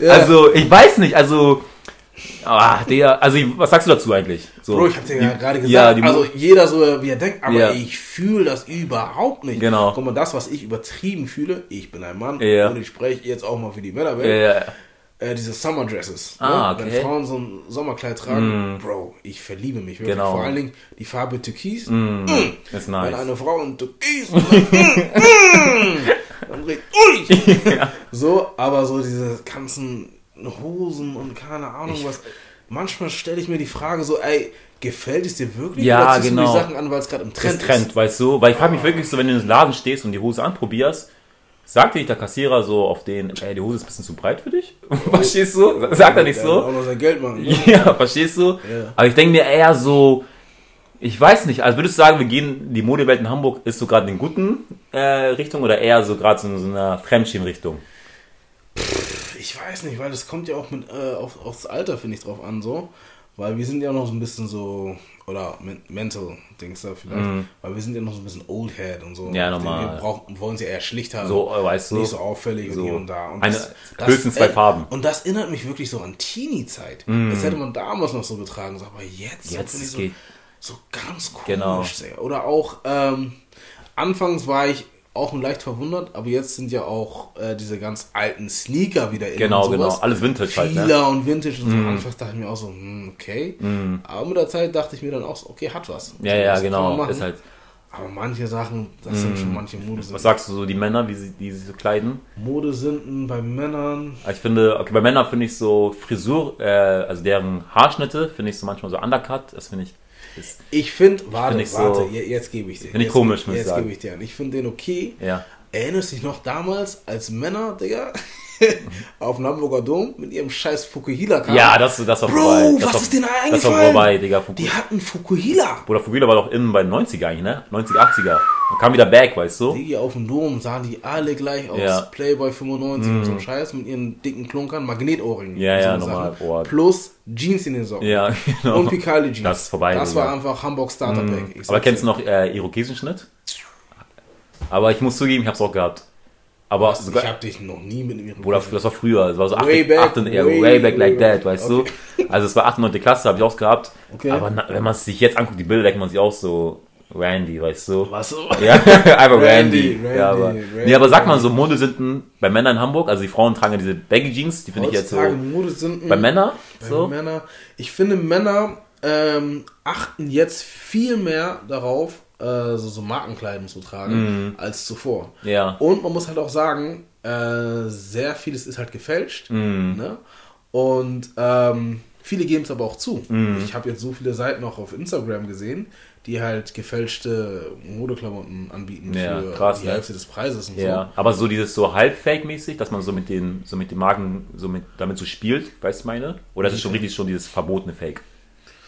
[0.00, 0.12] Ja.
[0.12, 1.62] Also, ich weiß nicht, also.
[2.44, 4.48] Ah, Digga, also was sagst du dazu eigentlich?
[4.62, 7.42] So, Bro, ich hab dir ja gerade gesagt, Ja, also jeder so, wie er denkt,
[7.42, 7.70] aber Ja.
[7.72, 9.60] ich fühle das überhaupt nicht.
[9.60, 9.92] Genau.
[9.92, 12.68] Guck mal, das, was ich übertrieben fühle, ich bin ein Mann Ja.
[12.68, 14.64] und ich spreche jetzt auch mal für die Männerwelt,
[15.22, 16.36] äh, diese Summer Dresses.
[16.38, 16.78] Ah, ne?
[16.78, 16.98] Wenn okay.
[16.98, 17.02] Mm.
[17.02, 20.16] Frauen so ein Sommerkleid tragen, Bro, ich verliebe mich wirklich.
[20.16, 20.32] Genau.
[20.32, 21.88] Vor allen Dingen die Farbe Türkis.
[21.90, 22.24] Mm,
[22.72, 23.14] ist Wenn nice.
[23.18, 24.54] eine Frau in Türkis, dann, mm,
[25.14, 25.98] mm,
[26.50, 27.26] dann dreht ui.
[28.12, 30.10] So, aber so diese ganzen
[30.46, 32.20] Hosen und keine Ahnung was.
[32.68, 35.84] Manchmal stelle ich mir die Frage so, ey, gefällt es dir wirklich?
[35.84, 36.52] Ja, oder ziehst du genau.
[36.52, 37.96] die Sachen an, weil es gerade im Trend Das Trend, ist?
[37.96, 38.40] weißt du?
[38.40, 40.42] Weil ich frage mich wirklich so, wenn du in den Laden stehst und die Hose
[40.44, 41.10] anprobierst,
[41.64, 44.14] sagt dir nicht der Kassierer so auf den, ey, die Hose ist ein bisschen zu
[44.14, 44.76] breit für dich?
[45.10, 45.94] Verstehst du?
[45.94, 46.62] Sagt er nicht so?
[46.62, 47.42] auch noch sein Geld machen.
[47.42, 47.56] ne?
[47.66, 48.52] Ja, verstehst du?
[48.52, 48.92] Ja.
[48.94, 50.24] Aber ich denke mir eher so,
[51.00, 53.86] ich weiß nicht, also würdest du sagen, wir gehen, die Modewelt in Hamburg ist so
[53.86, 54.58] gerade in guten
[54.92, 57.78] äh, Richtung oder eher so gerade so in so einer Fremdschirmrichtung?
[59.52, 62.22] Ich weiß nicht, weil das kommt ja auch mit äh, auf, aufs Alter, finde ich,
[62.22, 62.88] drauf an, so.
[63.36, 67.46] Weil wir sind ja noch so ein bisschen so, oder men mental Dings da vielleicht,
[67.62, 69.30] weil wir sind ja noch so ein bisschen old head und so.
[69.32, 69.94] Ja, normal.
[69.94, 71.26] Wir brauchen, wollen sie eher schlicht haben.
[71.26, 71.98] So, äh, weißt du?
[71.98, 73.30] Nicht so auffällig So und hier und da.
[73.30, 73.58] Und eine-
[74.04, 74.84] höchstens zwei äh, Farben.
[74.90, 77.04] Und das erinnert mich wirklich so an Teenie-Zeit.
[77.06, 78.78] Das hätte man damals noch so getragen.
[78.78, 79.50] So, aber jetzt.
[79.50, 80.12] Jetzt, so, ich
[80.60, 81.46] so, so ganz komisch.
[81.46, 81.82] Genau.
[81.84, 82.22] Sehr.
[82.22, 83.32] Oder auch, ähm,
[83.96, 88.48] anfangs war ich auch leicht verwundert, aber jetzt sind ja auch äh, diese ganz alten
[88.48, 89.94] Sneaker wieder in Genau, und sowas.
[89.94, 90.02] genau.
[90.04, 90.82] Alles Vintage halt, ne?
[90.82, 91.76] Fila und Vintage und so.
[91.88, 93.56] Anfangs dachte ich mir auch so, hm, okay.
[94.04, 96.14] Aber mit der Zeit dachte ich mir dann auch so, okay, hat was.
[96.22, 97.02] Ja, ja, das genau.
[97.06, 97.36] Ist halt,
[97.90, 101.14] Aber manche Sachen, das sind schon manche Mode was sagst du so, die Männer, wie
[101.14, 102.20] sie, die sich so kleiden?
[102.36, 104.14] Modesünden bei Männern.
[104.30, 108.58] Ich finde, okay, bei Männern finde ich so Frisur, äh, also deren Haarschnitte, finde ich
[108.58, 109.52] so manchmal so undercut.
[109.54, 109.94] Das finde ich,
[110.36, 112.86] ist, Ich finde, warte, Find ich warte, je- jetzt gebe ich dir.
[112.88, 113.82] Find ich Jetzt komisch, muss ich Jetzt sagen.
[113.82, 114.20] gebe ich dir an.
[114.20, 115.14] Ich finde den okay.
[115.20, 115.44] ja.
[115.72, 118.12] Erinnerst du dich noch damals als Männer, Digga,
[119.20, 121.56] auf dem Hamburger Dom mit ihrem scheiß Fukuhila kamen?
[121.56, 122.72] Ja, das, das war Bro, vorbei.
[122.80, 124.40] Das was war, ist denen Das war vorbei, Digga.
[124.40, 125.82] Fuku, Die hatten Fukuhila.
[125.86, 127.64] Bruder Fugila war doch innen bei den 90er eigentlich, ne?
[127.70, 128.36] 90, 80er.
[128.70, 129.74] Und kam wieder back, weißt du?
[129.74, 131.78] Digga, auf dem Dom sahen die alle gleich aus.
[131.78, 132.00] Ja.
[132.02, 132.04] Mhm.
[132.12, 135.56] Playboy 95 und so ein Scheiß mit ihren dicken Klunkern, Magnetohrringen.
[135.56, 136.62] Ja, ja, normal, boah.
[136.62, 138.06] Plus Jeans in den Socken.
[138.06, 138.30] Ja,
[138.62, 138.78] genau.
[138.78, 139.42] Und Picali Jeans.
[139.42, 140.12] Das ist vorbei, Das.
[140.12, 140.18] Mhm.
[140.18, 141.56] war einfach Hamburg Starter Pack.
[141.60, 143.26] Ich Aber kennst du noch äh, Irokesenschnitt?
[144.70, 146.04] Aber ich muss zugeben, ich hab's auch gehabt.
[146.68, 149.48] Aber Ich sogar, hab dich noch nie mit mir Bruder, das war früher, das war
[149.48, 151.90] so 8, Way back, 8, ja, way- way back like way that, weißt Okay.
[152.18, 152.28] du?
[152.28, 152.78] Also es war 8.
[152.78, 153.00] und 9.
[153.00, 153.90] Klasse, habe ich auch gehabt.
[154.14, 154.30] Okay.
[154.30, 156.82] Aber na, wenn man sich jetzt anguckt, die Bilder, denkt man sich auch so,
[157.14, 158.10] Randy, weißt du?
[158.10, 158.48] Was so?
[158.60, 160.16] Ja, einfach Randy, Randy.
[160.16, 163.28] ja, aber, Randy, nee, aber sag mal so, Modesünden bei Männern in Hamburg, also die
[163.28, 165.20] Frauen tragen ja diese Baggy Jeans, die finde ich jetzt so.
[165.20, 166.08] Modesünden.
[166.08, 166.52] Bei Männern?
[166.80, 167.08] Bei So?
[167.08, 167.42] Männer.
[167.76, 172.44] Ich finde, Männer ähm, achten jetzt viel mehr darauf, äh,
[172.76, 175.32] so, so Markenkleidung zu tragen, als zuvor.
[175.42, 175.76] Ja.
[175.78, 179.50] Und man muss halt auch sagen, äh, sehr vieles ist halt gefälscht.
[179.50, 179.94] Mhm.
[179.96, 180.16] Ne?
[180.70, 183.24] Und ähm, viele geben es aber auch zu.
[183.28, 183.58] Mhm.
[183.64, 185.86] Ich habe jetzt so viele Seiten auch auf Instagram gesehen,
[186.26, 189.92] die halt gefälschte Modeklamotten anbieten Ja, für krass, die ne?
[189.92, 193.28] Hälfte des Preises und Ja, aber so dieses so halb Fake-mäßig, dass man so mit
[193.28, 196.38] den, so mit den Marken so mit, damit so spielt, weißt du meine?
[196.54, 198.20] Oder ist es schon richtig schon dieses verbotene Fake?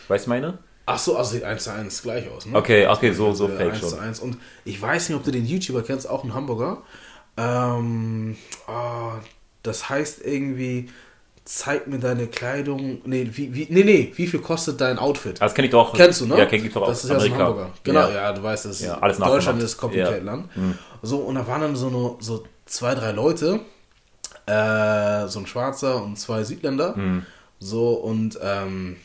[0.08, 0.58] Weißt du meine?
[0.84, 2.56] Ach so, also sieht 1 zu 1 gleich aus, ne?
[2.56, 3.88] Okay, okay, so, so Äh, Fake 1 schon.
[3.90, 4.20] zu 1.
[4.20, 6.82] Und ich weiß nicht, ob du den YouTuber kennst, auch ein Hamburger.
[7.36, 9.14] Ähm, ah,
[9.62, 10.90] das heißt irgendwie,
[11.44, 13.00] zeig mir deine Kleidung.
[13.04, 15.40] Nee, wie, wie, nee, nee, wie viel kostet dein Outfit?
[15.40, 15.92] Das kenne ich doch.
[15.92, 16.38] Kennst du, ne?
[16.38, 17.46] Ja, kenn ich doch Das ist ja so ein Amerika.
[17.48, 17.70] Hamburger.
[17.82, 18.32] Genau, ja, Ja.
[18.32, 20.48] du weißt, das Ja, alles Deutschland ist Copycat-Land.
[21.02, 23.60] So, und da waren dann so, nur, so zwei, drei Leute,
[24.46, 26.94] äh, so ein Schwarzer und zwei Südländer.
[26.94, 27.26] Hm.
[27.58, 28.96] So, und ähm,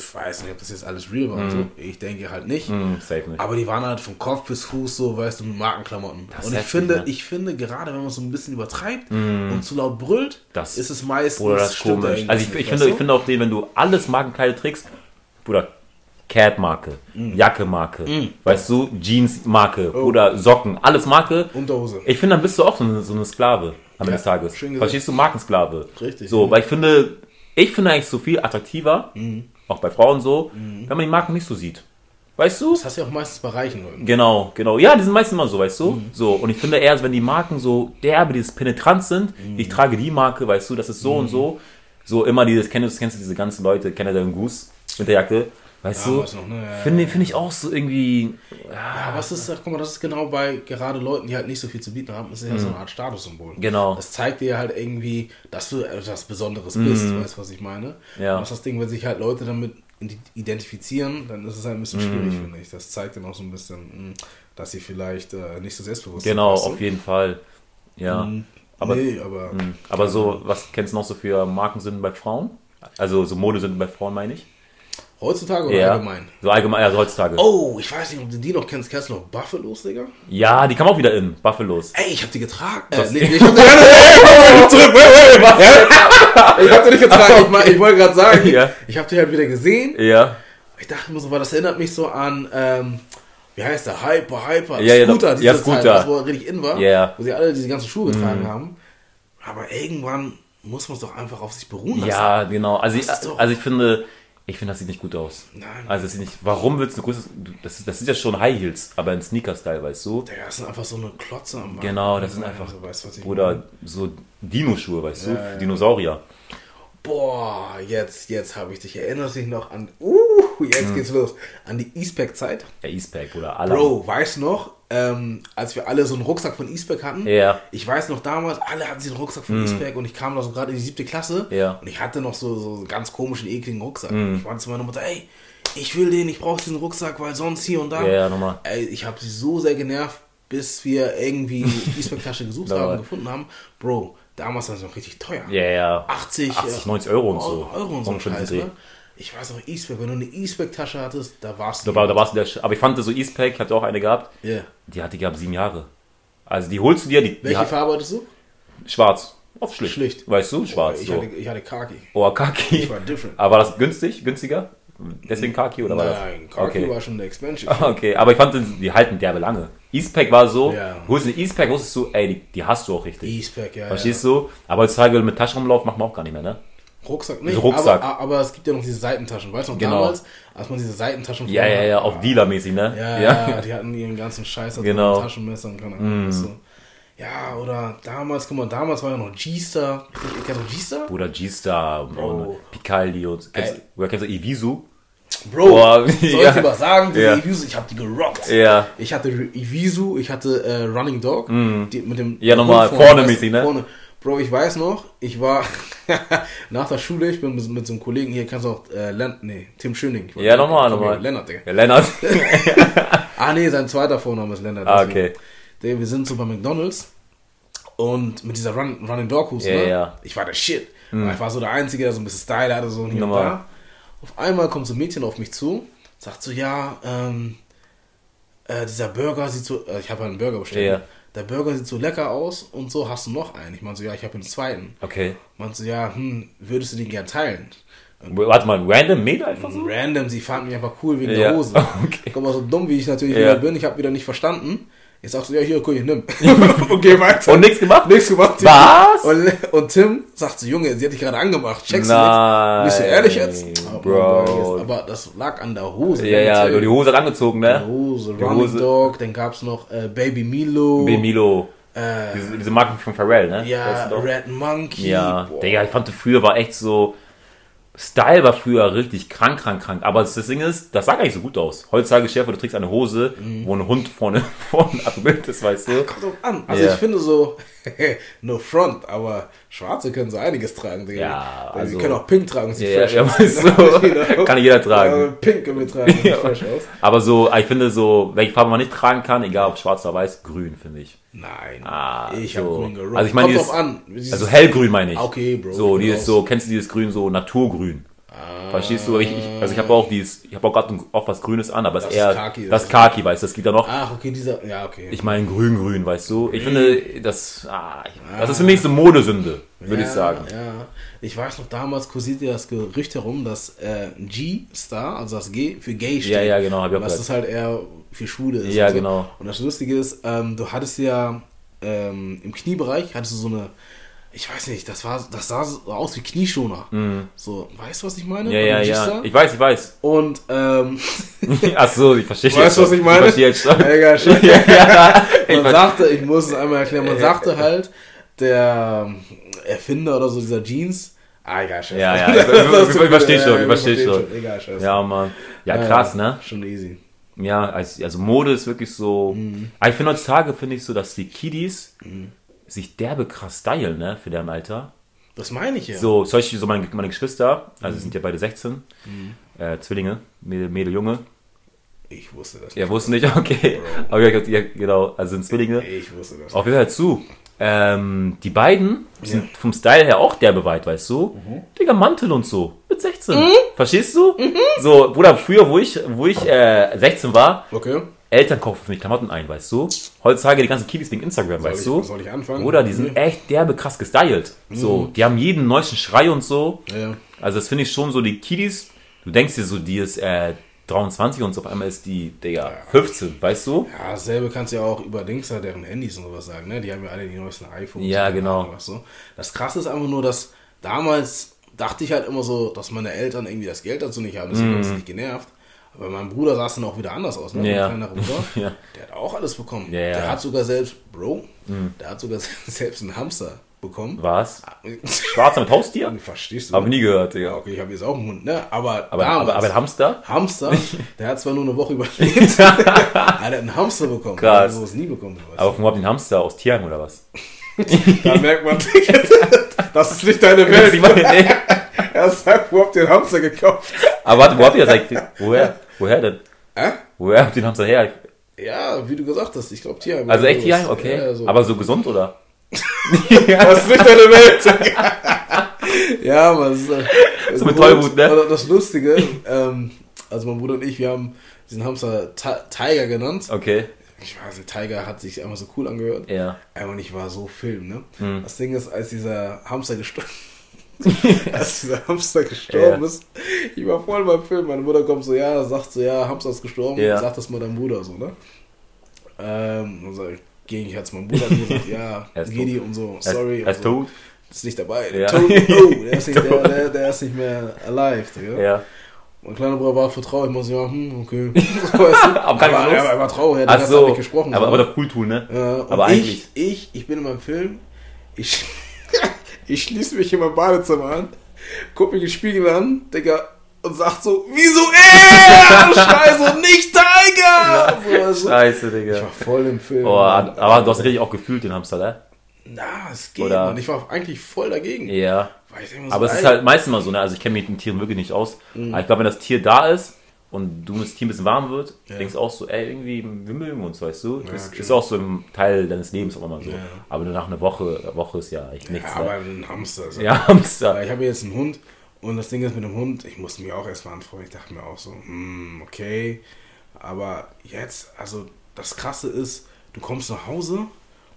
[0.00, 1.66] ich weiß nicht, ob das jetzt alles real war und so.
[1.76, 2.68] Ich denke halt nicht.
[2.68, 3.38] Hm, safe nicht.
[3.40, 6.28] Aber die waren halt von Kopf bis Fuß so, weißt du, mit Markenklamotten.
[6.36, 7.02] Das und ich finde, ne?
[7.06, 10.90] ich finde, gerade wenn man so ein bisschen übertreibt und zu laut brüllt, Das- ist
[10.90, 12.24] es meistens Bruder, das komisch.
[12.26, 14.86] Also ich, nicht, ich, finde, ich finde auf den, wenn du alles Markenkleider trägst,
[15.44, 15.68] Bruder,
[16.28, 17.34] Cat-Marke, Mm.
[17.34, 18.04] Jacke-Marke,
[18.44, 20.02] weißt du, Jeans-Marke Oh.
[20.04, 21.50] oder Socken, alles Marke.
[21.54, 22.00] Unterhose.
[22.06, 24.22] Ich finde, dann bist du auch so eine, so eine Sklave am Ende Ja, des
[24.22, 24.56] Tages.
[24.56, 25.88] Verstehst du, Markensklave.
[26.00, 26.30] Richtig.
[26.30, 27.16] So, weil ich finde,
[27.56, 29.12] Ich finde eigentlich so viel attraktiver,
[29.70, 31.82] auch bei Frauen so, wenn man die Marken nicht so sieht.
[32.36, 32.72] Weißt du?
[32.72, 34.06] Das hast du ja auch meistens bei reichen Leuten.
[34.06, 34.78] Genau, genau.
[34.78, 36.02] Ja, die sind meistens immer so, weißt du?
[36.12, 39.96] So, und ich finde eher, wenn die Marken so derbe, dieses penetrant sind, ich trage
[39.96, 41.60] die Marke, weißt du, das ist so und so.
[42.04, 45.06] So immer dieses, kennst du, kennst du diese ganzen Leute, kennt ihr den Goose mit
[45.06, 45.46] der Jacke?
[45.82, 46.22] Weißt Ja, du?
[46.22, 46.62] weiß noch, ne?
[46.62, 48.34] Ja, Finde finde ich auch so irgendwie.
[48.70, 51.68] Ja, was ist, guck mal, das ist genau bei gerade Leuten, die halt nicht so
[51.68, 53.54] viel zu bieten haben, ist ja so eine Art Statussymbol.
[53.56, 53.60] Mhm.
[53.60, 53.94] Genau.
[53.94, 57.96] Das zeigt dir halt irgendwie, dass du etwas Besonderes bist, weißt du, was ich meine?
[58.18, 58.22] Mhm.
[58.22, 58.34] Ja.
[58.36, 59.72] Und das ist das Ding, wenn sich halt Leute damit
[60.34, 62.04] identifizieren, dann ist es halt ein bisschen Mhm.
[62.04, 62.70] schwierig, finde ich.
[62.70, 64.14] Das zeigt dann auch so ein bisschen, mh,
[64.56, 66.64] dass sie vielleicht äh, nicht so selbstbewusst Genau, sind.
[66.64, 67.40] weißt auf jeden Fall.
[67.96, 68.24] Ja.
[68.24, 68.44] du?
[68.78, 72.50] Aber, nee, aber mh, aber so, was kennst du noch so für Markensünden bei Frauen?
[72.96, 74.46] Also so Modesünden bei Frauen, meine ich?
[75.20, 75.92] Heutzutage oder Ja.
[75.92, 76.28] allgemein?
[76.42, 77.36] So allgemein, also heutzutage.
[77.38, 78.88] Oh, ich weiß nicht, ob du die noch kennst.
[78.90, 80.02] Kennst du noch Buffalos, Digga?
[80.28, 81.34] Ja, die kam auch wieder in.
[81.34, 81.92] Buffalos.
[81.94, 82.82] Ey, ich hab die getragen.
[82.90, 83.60] Äh, nee, ich hab die
[84.76, 84.94] zurück.
[86.62, 87.34] Ich hab die nicht getragen.
[87.44, 88.70] Ich, mein, ich wollte gerade sagen, Ja.
[88.86, 89.94] ich hab die halt wieder gesehen.
[89.98, 90.36] Ja.
[90.78, 93.00] Ich dachte mir so, weil das erinnert mich so an, ähm,
[93.54, 94.02] wie heißt der?
[94.04, 95.28] Hyper, Hyper, Ja, ja, Scooter.
[95.40, 95.94] Ja, dieses Scooter.
[95.94, 97.06] Was wo er richtig in war, Ja.
[97.06, 97.10] Mhm.
[97.18, 98.76] wo sie alle diese ganzen Schuhe getragen haben.
[99.44, 102.08] Aber irgendwann muss man es doch einfach auf sich beruhen lassen.
[102.10, 102.76] Ja, genau.
[102.76, 104.04] Also ich, also ich finde,
[104.46, 105.44] ich finde, das sieht nicht gut aus.
[105.54, 105.68] Nein.
[105.86, 107.28] Also das sieht nicht, warum willst du größtes,
[107.62, 110.22] das, ist- das sind ja schon High Heels, aber in Sneaker-Style, weißt du?
[110.22, 111.80] Digga, das sind einfach so eine Klotze am Bein.
[111.86, 115.30] Genau, das sind einfach, Also, weißt du, oder so Dino-Schuhe, weißt du?
[115.30, 115.56] Ja, Für ja.
[115.56, 116.22] Dinosaurier.
[117.02, 118.96] Boah, jetzt, jetzt habe ich dich.
[118.96, 121.34] Erinnerst dich noch an, uh, jetzt geht's los.
[121.64, 122.66] An die E-Spec-Zeit.
[122.82, 123.78] Der E-Spec oder Alarm.
[123.80, 127.26] Bro, weißt du noch, ähm, als wir alle so einen Rucksack von E-Spec hatten?
[127.26, 127.60] Ja.
[127.70, 130.50] Ich weiß noch damals, alle hatten diesen Rucksack von E-Spec und ich kam da so
[130.50, 131.46] gerade in die siebte Klasse.
[131.50, 131.78] Ja.
[131.80, 134.10] Und ich hatte noch so, so einen ganz komischen, ekligen Rucksack.
[134.10, 135.28] Ich meinte zu meiner Mutter, ey,
[135.74, 138.06] ich will den, ich brauche diesen Rucksack, weil sonst hier und da.
[138.06, 138.58] Ja, nochmal.
[138.64, 141.62] Ey, ich habe sie so sehr genervt, bis wir irgendwie
[141.98, 143.46] E-Spec-Tasche gesucht haben, gefunden haben.
[143.78, 145.44] Bro, damals war es noch richtig teuer.
[145.48, 146.04] Ja, ja.
[146.08, 147.70] 80, 80, äh, 90 Euro und so.
[147.72, 148.70] Euro und so Scheiß, ne?
[149.20, 151.90] Ich weiß noch, E-Spec, wenn du eine E-Spec-Tasche hattest, da warst du.
[151.92, 153.82] Da, war, da warst du der, Sch- aber ich fand so E-Spec, ich hatte auch
[153.82, 154.60] eine gehabt, Ja.
[154.86, 155.84] die hatte gehabt sieben Jahre.
[156.46, 158.26] Also die holst du dir, die, die Welche hat, Farbe hattest du?
[158.86, 159.36] schwarz.
[159.60, 159.92] Auf schlicht.
[159.94, 160.28] Schlicht.
[160.30, 161.02] Weißt du, schwarz.
[161.02, 161.16] ich, so.
[161.16, 161.94] hatte, ich hatte Kaki.
[162.14, 162.76] Oh, Kaki.
[162.76, 163.38] Ich war different.
[163.38, 164.24] Aber war das günstig?
[164.24, 164.70] Günstiger?
[165.28, 166.18] Deswegen Kaki oder war das?
[166.20, 166.88] Nein, Kaki okay.
[166.90, 167.74] war schon der Expansion.
[167.80, 169.68] Okay, aber ich fand, die halten derbe lange.
[169.92, 170.96] E-Spec war so, Ja.
[171.08, 173.28] holst du eine E-Spec, wusstest du, ey, die, die hast du auch richtig.
[173.30, 173.88] E-Spec, ja.
[173.88, 174.48] Verstehst du?
[174.66, 176.56] Aber heutzutage mit Taschenumlauf macht man auch gar nicht mehr, ne?
[177.02, 177.08] Ja.
[177.08, 178.02] Rucksack, So Rucksack.
[178.02, 179.52] Aber, aber es gibt ja noch diese Seitentaschen.
[179.52, 180.00] Weißt du noch Genau.
[180.02, 180.22] damals,
[180.54, 182.94] als man diese Seitentaschen Ja, ja, ja, auf Dealer-mäßig, ne?
[182.98, 185.18] Ja, ja, die hatten ihren ganzen Scheiß als Genau.
[185.18, 185.22] Mm.
[185.22, 186.28] Taschenmesser und keine Ahnung.
[186.28, 186.50] was so.
[187.16, 190.06] Ja, oder damals, guck mal, damals war ja noch G-Star.
[190.46, 191.06] Kennst du G-Star?
[191.06, 192.08] Bruder G-Star
[192.70, 193.80] Picaldi und, kennst, Ey.
[193.96, 194.82] oder kennst du Evisu?
[195.52, 196.50] Bro, Boah, soll ich ja.
[196.50, 197.12] dir was sagen?
[197.14, 197.34] Diese Ja.
[197.36, 198.50] Evisu, ich hab die gerockt.
[198.50, 198.86] Ja.
[198.98, 201.46] Ich hatte Evisu, ich hatte äh, Running Dog.
[201.48, 202.38] Die, mit dem Mm.
[202.40, 203.62] Ja, nochmal vorne mäßig, ne?
[203.62, 203.84] Vorne.
[204.20, 205.64] Bro, ich weiß noch, ich war
[206.70, 209.12] nach der Schule, ich bin mit, mit so einem Kollegen hier, kannst du auch, äh,
[209.12, 210.30] Len, nee, Tim Schöning.
[210.36, 211.18] Ja, nochmal, nochmal.
[211.20, 211.60] Lennart, Digga.
[211.66, 212.04] Ja, Lennart.
[213.42, 214.86] Ah, nee, sein zweiter Vorname ist Lennart.
[214.86, 215.32] Ah, okay.
[215.82, 217.10] Der, wir sind so bei McDonalds
[217.96, 219.88] und mit dieser Run, Running Dog Hose, Ja, ne?
[219.88, 220.18] ja.
[220.22, 220.88] Ich war der Shit.
[221.10, 223.22] Weil Ich war so der Einzige, der so ein bisschen Style hatte, so und hier
[223.24, 223.44] und Normal.
[223.44, 223.66] da.
[224.20, 225.86] Auf einmal kommt so ein Mädchen auf mich zu,
[226.18, 227.56] sagt so, ja, ähm,
[228.68, 230.86] äh, dieser Burger sieht so, äh, ich habe halt einen Burger bestellt.
[230.86, 231.00] Ja.
[231.34, 233.74] Der Burger sieht so lecker aus und so hast du noch einen.
[233.74, 234.96] Ich meinte so, ja, ich habe den zweiten.
[235.00, 235.36] Okay.
[235.58, 237.68] Meinte so, ja, hm, würdest du den gern teilen?
[238.22, 239.82] Warte mal, random Mädel einfach so?
[239.86, 241.74] Random, sie fanden mich einfach cool wegen Ja, der Hose.
[242.04, 242.30] okay.
[242.34, 243.42] Guck mal, so dumm wie ich natürlich Ja.
[243.42, 244.88] wieder bin, ich habe wieder nicht verstanden.
[245.22, 246.22] Ich sag so, ja, hier, guck, nimm.
[246.88, 247.52] okay, weiter.
[247.52, 248.08] Und nichts gemacht?
[248.08, 248.54] Nichts gemacht.
[248.64, 249.22] Was?
[249.22, 251.84] Und, und Tim sagt so, Junge, sie hat dich gerade angemacht.
[251.84, 252.84] Checkst Nein, du nicht?
[252.86, 253.66] Bist du ehrlich jetzt?
[253.94, 254.44] Oh, Bro.
[254.78, 254.90] jetzt.
[254.90, 256.26] Aber das lag an der Hose.
[256.26, 256.80] Ja, ja, Erzähl.
[256.80, 257.82] die Hose angezogen, ne?
[257.84, 258.78] Die Hose, Die Running Hose.
[258.78, 261.04] Dog, dann gab's noch äh, Baby Milo.
[261.04, 261.68] Baby Milo.
[261.92, 262.00] Äh,
[262.34, 263.64] Diese, diese Marken von Pharrell, ne?
[263.66, 264.14] ja, du?
[264.14, 265.10] Red Monkey.
[265.10, 265.60] Ja, Boah.
[265.60, 267.14] Digga, ich fand früher war echt so.
[268.02, 270.02] Style war früher richtig krank, krank, krank.
[270.04, 271.86] Aber das Ding ist, das sah gar nicht so gut aus.
[271.92, 273.66] Heutzutage, Chef, du trägst eine Hose, Mhm.
[273.66, 276.04] wo ein Hund vorne, vorne abgebildet ist, weißt du?
[276.04, 276.64] Kommt drauf an.
[276.66, 276.94] Also Ja.
[276.94, 277.58] ich finde so,
[278.40, 281.20] no front, aber Schwarze können so einiges tragen, Digga.
[281.20, 283.38] Ja, Weil Sie also- können auch Pink tragen, sieht Ja, fresh ja, aus.
[283.38, 283.64] weißt
[284.38, 285.20] du, kann jeder tragen.
[285.20, 286.82] Ja, Pink können wir tragen, sieht fresh aus.
[287.00, 290.14] Aber so, ich finde so, welche Farbe man nicht tragen kann, egal ob schwarz oder
[290.14, 291.16] weiß, grün, finde ich.
[291.32, 292.58] Nein, Ah, ich so.
[292.64, 293.16] habe grün gerockt.
[293.16, 294.00] Also ich meine dieses- an.
[294.08, 295.18] Dieses- Also hellgrün meine ich.
[295.20, 296.26] Okay, Bro, So, dieses raus.
[296.26, 298.04] so, kennst du dieses Grün, so Naturgrün?
[298.70, 299.18] Verstehst du?
[299.18, 301.86] Ich, ich, also ich habe auch dieses, ich habe auch gerade auch was Grünes an,
[301.86, 303.88] aber es Das ist eher ist Khaki, das Kaki, weißt du, das geht da noch.
[303.88, 305.08] Ach, okay, dieser, ja, okay.
[305.10, 306.50] Ich meine grün-grün, weißt du?
[306.52, 308.04] Ich finde, das, ah,
[308.38, 310.44] das ist für mich so Modesünde, würde ja, ich sagen.
[310.50, 310.86] Ja,
[311.20, 315.94] ich weiß noch, damals kursierte das Gerücht herum, dass äh, G-Star, also das G für
[315.94, 316.32] Gay steht.
[316.32, 317.20] Ja, ja, genau, hab ich auch dass gehört.
[317.20, 317.80] das halt eher
[318.12, 318.74] für Schwule ist.
[318.74, 318.98] Ja, und so.
[318.98, 319.30] genau.
[319.38, 321.42] Und das Lustige ist, ähm, du hattest ja
[321.82, 323.70] ähm, im Kniebereich, hattest du so eine,
[324.32, 326.86] ich weiß nicht, das war, das sah so aus wie Knieschoner.
[327.34, 328.48] So, weißt du, was ich meine?
[328.48, 328.54] Mhm.
[328.54, 329.20] Ja, ja, ja.
[329.24, 329.98] Ich weiß, ich weiß.
[330.02, 330.98] Und, ähm,
[331.76, 333.18] Ach so, ich verstehe weißt du, was ich meine?
[333.18, 333.80] Ich verstehe jetzt schon.
[333.84, 334.32] Egal, schon.
[334.42, 337.90] ja, ich Man ver- sagte, ich muss es einmal erklären, man sagte halt,
[338.38, 339.16] der ähm,
[339.66, 342.00] Erfinder oder so dieser Jeans, ah, egal, scheiße.
[342.00, 342.36] Ja, ja, ich-
[342.88, 344.36] ich- ich- ich versteh schon, ich Ja, versteh versteh schon.
[344.36, 344.84] Egal, scheiße.
[344.84, 345.30] ja, Mann.
[345.64, 346.38] Ja, krass, ne?
[346.42, 346.96] Schon easy.
[347.36, 349.32] Ja, also, Mode ist wirklich so.
[349.34, 349.70] Mhm.
[349.80, 351.96] Aber ich finde heutzutage finde ich so, dass die Kiddies
[352.70, 354.92] sich derbe krass stylen, ne, für deren Alter.
[355.34, 355.96] Das meine ich ja.
[355.98, 358.00] So, zum Beispiel so meine, meine Geschwister, also Mhm.
[358.02, 358.82] sind ja beide 16,
[359.58, 361.18] äh, Zwillinge, Mädel, Mädel, Junge.
[362.08, 363.80] Ich wusste das Ja, wussten nicht, okay.
[364.08, 365.84] Aber ja, ja, genau, also sind Zwillinge.
[365.86, 366.52] Ich wusste das.
[366.54, 367.24] Auf jeden Fall zu.
[367.62, 371.38] Ähm, die beiden sind vom Style her auch derbe weit, weißt du?
[371.46, 371.62] Mhm.
[371.78, 372.78] Digga, Mantel und so.
[372.88, 373.36] Mit 16.
[373.76, 374.34] Verstehst du?
[374.80, 378.00] So, Bruder, früher, wo ich, wo ich äh, 16 war, Okay.
[378.30, 379.88] Eltern kaufen für mich Klamotten ein, weißt du?
[380.22, 382.02] Heutzutage die ganzen Kiddies wegen Instagram, weißt ich- du?
[382.02, 382.64] soll ich anfangen?
[382.64, 383.16] Oder die sind Mhm.
[383.16, 384.54] echt derbe krass gestylt.
[384.70, 386.82] So, die haben jeden neuesten Schrei und so.
[386.94, 387.16] Ja.
[387.40, 388.90] Also das finde ich schon so, die Kiddies,
[389.24, 390.54] du denkst dir so, die ist äh,
[390.86, 393.88] 23 und so auf einmal ist die, Digga, 15, weißt du?
[393.96, 396.80] Ja, dasselbe kannst du ja auch über Dings, halt, deren Handys und sowas sagen, ne?
[396.80, 398.06] Die haben ja alle die neuesten iPhones.
[398.08, 398.62] Ja, genau.
[398.62, 399.04] Ahnung so.
[399.36, 403.46] Das krasse ist einfach nur, dass damals dachte ich halt immer so, dass meine Eltern
[403.46, 404.80] irgendwie das Geld dazu nicht haben, deswegen mm.
[404.80, 405.48] es nicht genervt.
[405.96, 407.68] Aber mein Bruder sah es dann auch wieder anders aus, ne?
[407.74, 407.88] Ja.
[407.88, 408.72] Mein kleiner Bruder, Ja.
[408.96, 409.88] der hat auch alles bekommen.
[409.92, 410.12] Ja, ja.
[410.16, 411.44] Der hat sogar selbst, Bro,
[412.00, 414.18] der hat sogar selbst einen Hamster bekommen.
[414.20, 414.62] Was?
[415.34, 416.14] Schwarzer mit Haustier?
[416.22, 416.74] Verstehst du?
[416.74, 417.54] Hab nie gehört, Ja, Digga.
[417.56, 418.62] okay, ich habe jetzt auch einen Hund, ne?
[418.70, 420.22] Aber, Aber, damals, aber, aber ein Hamster?
[420.24, 420.72] Hamster,
[421.18, 424.36] der hat zwar nur eine Woche überlebt, aber der hat einen Hamster bekommen.
[424.36, 424.74] Krass.
[424.74, 425.38] Sowas nie bekommen.
[425.56, 427.24] Aber von wo habt ihr den Hamster aus Tierheim oder was?
[428.24, 428.76] Da merkt man,
[429.94, 431.79] das ist nicht deine Welt.
[432.20, 433.92] Er sagt, wo habt ihr den Hamster gekauft?
[434.24, 435.18] Aber warte, wo habt ihr das eigentlich?
[435.38, 435.78] Woher?
[435.98, 436.40] Woher denn?
[436.76, 436.92] Hä?
[437.18, 438.12] Woher habt ihr den Hamster her?
[438.58, 440.28] Ja, wie du gesagt hast, ich glaube Tierheim.
[440.30, 440.62] Also echt.
[440.62, 440.90] Tierheim?
[440.90, 441.16] Okay.
[441.16, 441.48] Ja, so.
[441.48, 442.38] Aber so gesund oder?
[442.70, 444.64] das ist nicht deine Welt.
[446.22, 447.76] ja, man, das ist äh, So mit.
[447.76, 448.44] Tollwut, ne?
[448.48, 449.90] Das Lustige, ähm,
[450.28, 451.34] also mein Bruder und ich, wir haben
[451.68, 453.48] diesen Hamster Ti- Tiger genannt.
[453.50, 453.86] Okay.
[454.22, 456.30] Ich weiß nicht, Tiger hat sich einfach so cool angehört.
[456.30, 456.58] Ja.
[456.86, 458.04] Und ich war so Film, ne?
[458.18, 458.42] Hm.
[458.42, 460.28] Das Ding ist, als dieser Hamster gestorben
[461.52, 463.06] als dieser Hamster gestorben Ja.
[463.06, 463.24] ist,
[463.76, 464.66] ich war voll beim Film.
[464.66, 467.18] Meine Mutter kommt so, ja, sagt so, ja, Hamster ist gestorben, Ja.
[467.20, 468.32] sag das mal deinem Bruder so, ne?
[469.38, 472.94] Ähm, dann sag ich, geh ich jetzt meinem Bruder und gesagt, ja, Er Gedi und
[472.94, 473.62] so, Er sorry.
[473.62, 474.00] er ist und so.
[474.02, 474.08] tot.
[474.50, 475.10] Ist nicht dabei.
[475.16, 475.26] Ja.
[475.28, 478.60] Tot, der ist, nicht, der, der, der ist nicht mehr alive, Digga.
[478.60, 478.82] Ja.
[479.42, 481.50] Mein kleiner Bruder war vertraut, ich muss ja, hm, okay.
[481.54, 482.42] Weißt du?
[482.42, 483.06] Aber aber, Lust?
[483.06, 484.06] er war traurig, er hat so.
[484.08, 484.52] nicht gesprochen.
[484.52, 484.84] Aber, so, aber ne?
[484.84, 485.48] doch cool tun, ne?
[485.50, 487.78] Ja, und Aber ich, eigentlich- Ich, ich bin in meinem Film,
[488.36, 488.64] ich,
[489.72, 491.28] ich schließe mich in mein Badezimmer an,
[491.94, 493.48] gucke mir den Spiegel an, Digga,
[493.82, 495.88] und sag so, wieso er?
[495.88, 497.98] Und so, nicht Tiger!
[498.08, 499.22] So, also, Scheiße, ich Digga.
[499.22, 500.06] war voll im Film.
[500.06, 500.50] Oh, Mann.
[500.50, 502.20] aber du hast richtig auch gefühlt den Hamster, ne?
[502.66, 503.78] Na, es geht, Oder- Mann.
[503.78, 505.08] Ich war eigentlich voll dagegen.
[505.08, 505.50] Ja.
[505.82, 507.20] Ich mir so, Aber es ist halt meistens mal so, ne?
[507.20, 508.58] Also ich kenne mich mit den Tieren wirklich nicht aus.
[508.74, 508.92] Mhm.
[508.92, 510.14] Aber ich glaube, wenn das Tier da ist
[510.50, 513.54] und du das Tier ein bisschen warm wird, denkst du auch so, ey, irgendwie, wir
[513.54, 514.40] mögen uns, weißt du?
[514.40, 514.80] das klar.
[514.80, 516.70] ist auch so ein Teil deines Lebens auch immer so.
[516.70, 516.76] Ja.
[517.08, 519.08] Aber nur nach einer Woche, eine Woche ist ja echt nichts.
[519.14, 519.64] ja, aber ne?
[519.64, 520.10] ein Hamster.
[520.10, 520.20] So.
[520.20, 521.02] Ja, Hamster.
[521.04, 521.78] Ich habe jetzt einen Hund
[522.20, 524.42] und das Ding ist mit dem Hund, ich musste mich auch erstmal anfreuen.
[524.44, 526.40] Ich dachte mir auch so, hm, okay.
[526.98, 530.80] Aber jetzt, also das Krasse ist, du kommst nach Hause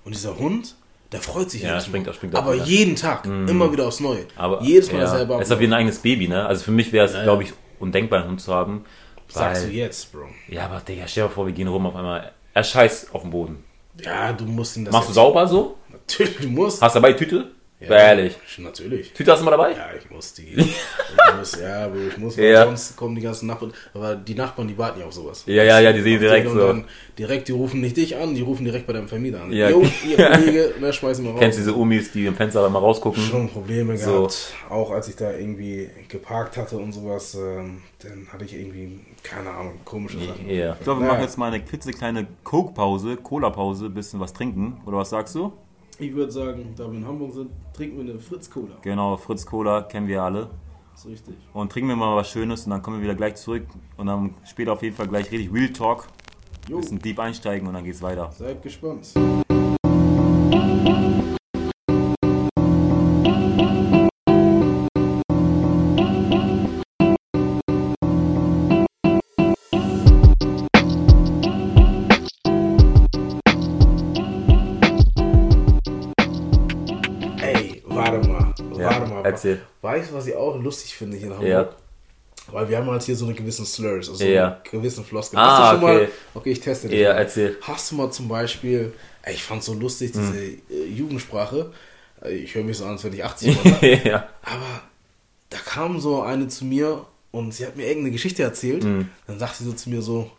[0.06, 0.76] und dieser Hund,
[1.12, 2.12] der freut sich Ja, jedes springt Mal.
[2.12, 2.66] auch- springt auch Aber wieder.
[2.66, 4.26] jeden Tag, immer wieder aufs Neue.
[4.36, 5.40] Aber Jedes Mal ja, selber.
[5.40, 6.46] Es ist wie ein eigenes Baby, ne?
[6.46, 7.22] Also für mich wäre es, ja.
[7.24, 8.84] glaube ich, undenkbar, einen Hund zu haben.
[9.34, 10.26] Sagst du jetzt, Bro.
[10.48, 12.32] ja, aber Digga, stell dir vor, wir gehen rum auf einmal.
[12.54, 13.64] Er scheißt auf den Boden.
[14.04, 14.92] Ja, du musst ihn das.
[14.92, 15.76] Machst du sauber so?
[15.92, 16.82] Natürlich, du musst.
[16.82, 17.52] Hast du dabei Tüte?
[17.80, 18.36] ja, Ehrlich.
[18.58, 19.12] Natürlich.
[19.14, 19.72] Tüte hast du mal dabei?
[19.74, 20.54] Ja, ich muss die.
[20.56, 22.66] Ich muss, ja, Bro, ich muss, Ja.
[22.66, 23.74] sonst kommen die ganzen Nachbarn.
[23.94, 25.44] Aber die Nachbarn, die warten ja auf sowas.
[25.48, 26.56] Ja, ja, ja, die sehen direkt so.
[26.58, 26.86] Dann
[27.20, 29.52] direkt, die rufen nicht dich an, die rufen direkt bei deinem Vermieter an.
[29.52, 29.70] Ja.
[29.70, 31.40] Jo, ihr Kollege, ne, schmeißen wir raus.
[31.40, 33.22] Kennst du diese Umis, die im Fenster mal rausgucken?
[33.22, 34.12] schon Probleme So.
[34.20, 34.54] gehabt.
[34.70, 39.50] Auch als ich da irgendwie geparkt hatte und sowas, ähm, dann hatte ich irgendwie, keine
[39.50, 40.50] Ahnung, komische Sachen.
[40.50, 40.74] Ja.
[40.74, 41.14] Ich glaube, wir Naja.
[41.14, 44.82] machen jetzt mal eine klitzekleine Coke-Pause, Cola-Pause, bisschen was trinken.
[44.86, 45.54] Oder was sagst du?
[46.00, 48.76] Ich würde sagen, da wir in Hamburg sind, trinken wir eine Fritz-Cola.
[48.82, 50.50] Genau, Fritz Cola kennen wir alle.
[50.92, 51.36] Das ist richtig.
[51.54, 53.66] Und trinken wir mal was Schönes und dann kommen wir wieder gleich zurück.
[53.98, 56.08] Und dann später auf jeden Fall gleich richtig Real Talk.
[56.70, 58.32] Jo, Bisschen deep einsteigen und dann geht's weiter.
[58.32, 59.14] seid gespannt.
[79.46, 79.62] Erzähl.
[79.82, 81.50] Weißt du, was ich auch lustig finde hier in Hamburg?
[81.50, 81.70] Ja.
[82.52, 84.56] Weil wir haben halt hier so eine gewissen Slurs, also Ja.
[84.56, 85.40] einen gewissen Floskeln.
[85.42, 86.00] Ah, Hast du schon okay.
[86.04, 87.20] mal, okay, ich teste dich Ja, mal.
[87.20, 87.58] erzähl.
[87.62, 90.62] Hast du mal zum Beispiel, ey, ich fand so lustig, diese Hm.
[90.70, 91.72] äh, Jugendsprache,
[92.30, 93.84] Ich höre mich so an, als wenn ich 80 war.
[94.06, 94.28] ja.
[94.44, 94.82] Aber
[95.50, 98.84] da kam so eine zu mir und sie hat mir irgendeine Geschichte erzählt.
[98.86, 99.10] Mhm.
[99.28, 100.32] Dann sagt sie so zu mir so,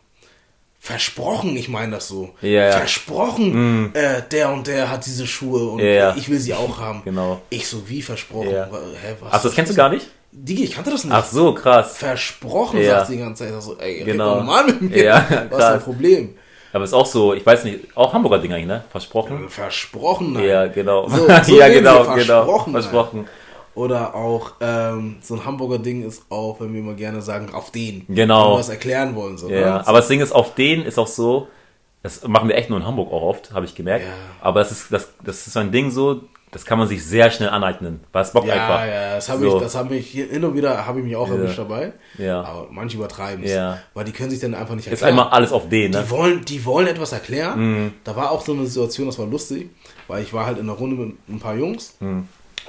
[0.85, 2.35] versprochen, ich meine das so.
[2.43, 2.71] Ja.
[2.73, 6.15] Versprochen, äh, der und der hat diese Schuhe und ja.
[6.15, 7.01] ich will sie auch haben.
[7.07, 7.41] Genau.
[7.49, 8.53] Ich so, wie versprochen?
[8.53, 9.29] Wa- Hä, was?
[9.33, 10.07] Ach, das kennst du gar nicht?
[10.31, 11.15] Digi, ich kannte das nicht.
[11.15, 11.97] Ach so, krass.
[11.97, 12.97] Versprochen, Ja.
[12.97, 13.55] sagt sie die ganze Zeit.
[13.57, 14.35] Ich so, ey, Genau.
[14.37, 15.03] normal mit mir.
[15.05, 16.35] Ja, was ist dein Problem?
[16.75, 18.85] Aber ist auch so, ich weiß nicht, auch Hamburger Ding eigentlich, ne?
[18.91, 19.49] Versprochen.
[19.49, 20.45] Versprochen, nein.
[20.45, 21.09] Ja, genau.
[21.09, 22.59] So, so ja, genau, genau.
[22.71, 23.29] versprochen, nein.
[23.75, 27.71] Oder auch ähm, so ein Hamburger Ding ist auch, wenn wir immer gerne sagen, auf
[27.73, 28.05] den.
[28.09, 28.45] Genau.
[28.45, 29.37] Wenn wir was erklären wollen.
[29.37, 29.87] So, Ja, ne?
[29.89, 31.49] aber das Ding ist, auf den ist auch so,
[32.03, 34.05] das machen wir echt nur in Hamburg auch oft, habe ich gemerkt.
[34.07, 34.13] Ja.
[34.41, 36.21] Aber das ist, das, das ist so ein Ding so,
[36.53, 38.87] das kann man sich sehr schnell aneignen, weil es bockt ja, einfach.
[38.87, 39.57] ja, das habe So.
[39.57, 41.95] ich, das habe ich hier hin und wieder habe ich mich auch erwischt dabei.
[42.17, 42.43] Ja.
[42.43, 43.51] Aber manche übertreiben es.
[43.51, 43.79] Ja.
[43.93, 45.19] Weil die können sich dann einfach nicht Ist erklären.
[45.19, 46.05] einmal alles auf den, ne?
[46.05, 47.59] Die wollen, die wollen etwas erklären.
[47.87, 47.93] Mhm.
[48.05, 49.71] Da war auch so eine Situation, das war lustig,
[50.07, 51.97] weil ich war halt in einer Runde mit ein paar Jungs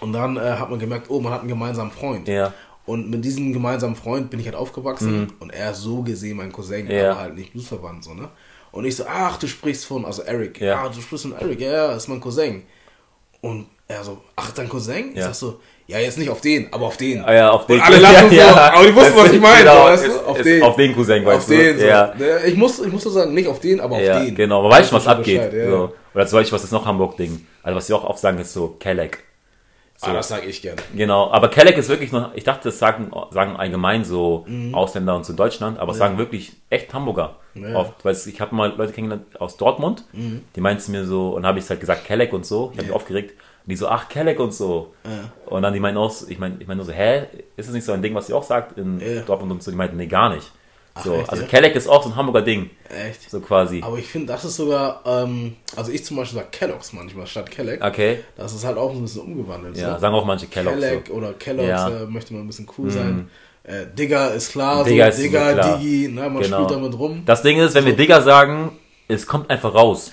[0.01, 2.27] und dann äh, hat man gemerkt, oh, man hat einen gemeinsamen Freund.
[2.27, 2.33] Mhm.
[2.33, 2.53] Ja.
[2.85, 6.51] Und mit diesem gemeinsamen Freund bin ich halt aufgewachsen und er ist so gesehen mein
[6.51, 6.91] Cousin, Mhm.
[6.91, 7.11] Ja.
[7.11, 8.29] aber halt nicht blutsverwandt, so, ne?
[8.71, 10.83] Und ich so, ach, du sprichst von, also Eric, Ja.
[10.83, 12.63] ah, du sprichst von Eric, ja, ja, ist mein Cousin.
[13.41, 15.11] Und er so, ach, dein Cousin?
[15.11, 15.25] Ich Ja.
[15.27, 17.23] sag so, ja, jetzt nicht auf den, aber auf den.
[17.23, 17.75] Ah ja, auf den.
[17.77, 20.09] Und alle lachen so, aber die wussten, was ich meine, Genau, weißt du?
[20.09, 20.63] ist, Auf ist den.
[20.63, 21.79] auf den Cousin, weißt auf den, du?
[21.81, 21.85] so.
[21.87, 22.13] Ja.
[22.17, 24.33] Ne, Ich muss, ich muss so sagen, nicht auf den, aber auf Ja, den.
[24.35, 24.61] genau.
[24.63, 25.41] Man weiß schon, was abgeht.
[25.51, 25.69] Bescheid, ja.
[25.69, 25.93] So.
[26.15, 27.45] Oder zum Beispiel, was ist noch Hamburg-Ding?
[27.63, 29.19] Also, was wir auch oft sagen, ist so Kelleck.
[30.01, 30.81] Ah, das sag ich gerne.
[30.95, 34.75] Genau, aber Kelleck ist wirklich noch, ich dachte, das sagen, sagen allgemein so Mhm.
[34.75, 37.69] Ausländer und so Deutschland, aber es sagen wirklich echt Hamburger Ja.
[37.69, 37.75] Mhm.
[37.75, 38.05] oft.
[38.05, 41.59] Weil ich habe mal Leute kennengelernt aus Dortmund, die meinten mir so, und dann habe
[41.59, 44.39] ich halt gesagt Kelleck und so, ich habe mich aufgeregt, und die so, ach, Kelleck
[44.39, 44.93] und so.
[45.47, 47.23] Und dann die meinen auch, so- ich meine ich mein nur so, hä,
[47.55, 49.21] ist das nicht so ein Ding, was ihr auch sagt in Ja.
[49.21, 49.71] Dortmund und so?
[49.71, 50.51] Die meinten, nee, gar nicht.
[51.03, 51.49] So, echt, also ja?
[51.49, 53.29] Kelleck ist auch so ein Hamburger Ding, Echt.
[53.29, 53.81] so quasi.
[53.83, 57.51] Aber ich finde, das ist sogar, ähm, also ich zum Beispiel sag Kellogg's manchmal statt
[57.51, 57.83] Kelleck.
[57.83, 59.75] Okay, Das ist halt auch ein bisschen umgewandelt.
[59.77, 59.99] ja, so.
[59.99, 61.13] sagen auch manche Kellogg Kelleck so.
[61.15, 61.89] oder Kellogg's Ja.
[61.89, 61.95] Mhm.
[61.97, 63.29] äh, möchte man ein bisschen cool sein.
[63.63, 65.77] Äh, Digger ist klar, Digger so, ist Digger, so klar.
[65.79, 66.57] Digi, ne, man Genau.
[66.57, 67.23] spielt damit rum.
[67.25, 68.71] Das Ding ist, wenn wir Digger sagen,
[69.09, 70.11] es kommt einfach raus.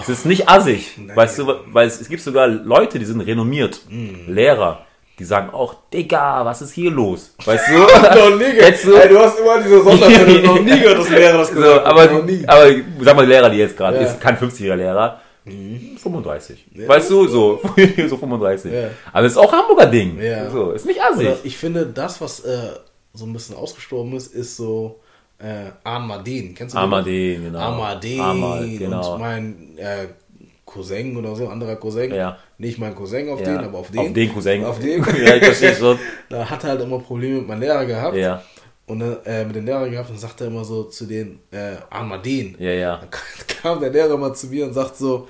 [0.00, 3.80] Es ist nicht assig, weißt du, weil es, es gibt sogar Leute, die sind renommiert,
[3.88, 4.28] Mm.
[4.32, 4.83] Lehrer,
[5.18, 7.34] die sagen auch, Digga, was ist hier los?
[7.44, 7.74] Weißt du?
[8.30, 8.94] noch nie Kennst du?
[8.94, 11.98] Ey, du hast immer diese Sonderfälle, noch nie gehört, dass Lehrer das so, gesagt haben.
[11.98, 12.44] aber, noch nie.
[12.46, 12.66] aber
[13.00, 14.02] sag mal, Lehrer, die jetzt gerade Ja.
[14.02, 14.08] Mhm.
[14.08, 16.66] ist, kein 50er Lehrer, 35.
[16.86, 17.60] Weißt du, so,
[18.08, 18.72] so 35.
[18.72, 18.88] Ja.
[19.12, 20.18] Aber es ist auch ein Hamburger Ding.
[20.20, 20.50] Ja.
[20.50, 21.26] So, ist nicht assig.
[21.26, 22.70] Oder ich finde, das, was äh,
[23.12, 25.00] so ein bisschen ausgestorben ist, ist so
[25.38, 26.54] äh, Armadin.
[26.54, 26.78] Kennst du?
[26.78, 27.58] Armadin, genau.
[27.58, 28.20] Armadin.
[28.20, 29.14] Armad, genau.
[29.14, 30.06] Und mein äh,
[30.64, 32.14] Cousin oder so, anderer Cousin.
[32.14, 32.38] Ja.
[32.58, 33.46] Nicht mein Cousin auf Ja.
[33.46, 34.00] den, aber auf den.
[34.00, 34.64] Auf den Cousin.
[34.64, 35.04] Auf den.
[35.24, 35.98] ja, ich verstehe schon.
[36.28, 38.16] Da hat er halt immer Probleme mit meinem Lehrer gehabt.
[38.16, 38.42] Ja,
[38.86, 41.76] Und dann, äh, mit dem Lehrer gehabt und sagt er immer so zu den äh,
[41.90, 42.56] Armadin.
[42.58, 42.96] ja, ja.
[42.98, 43.10] Dann
[43.62, 45.28] kam der Lehrer mal zu mir und sagt so,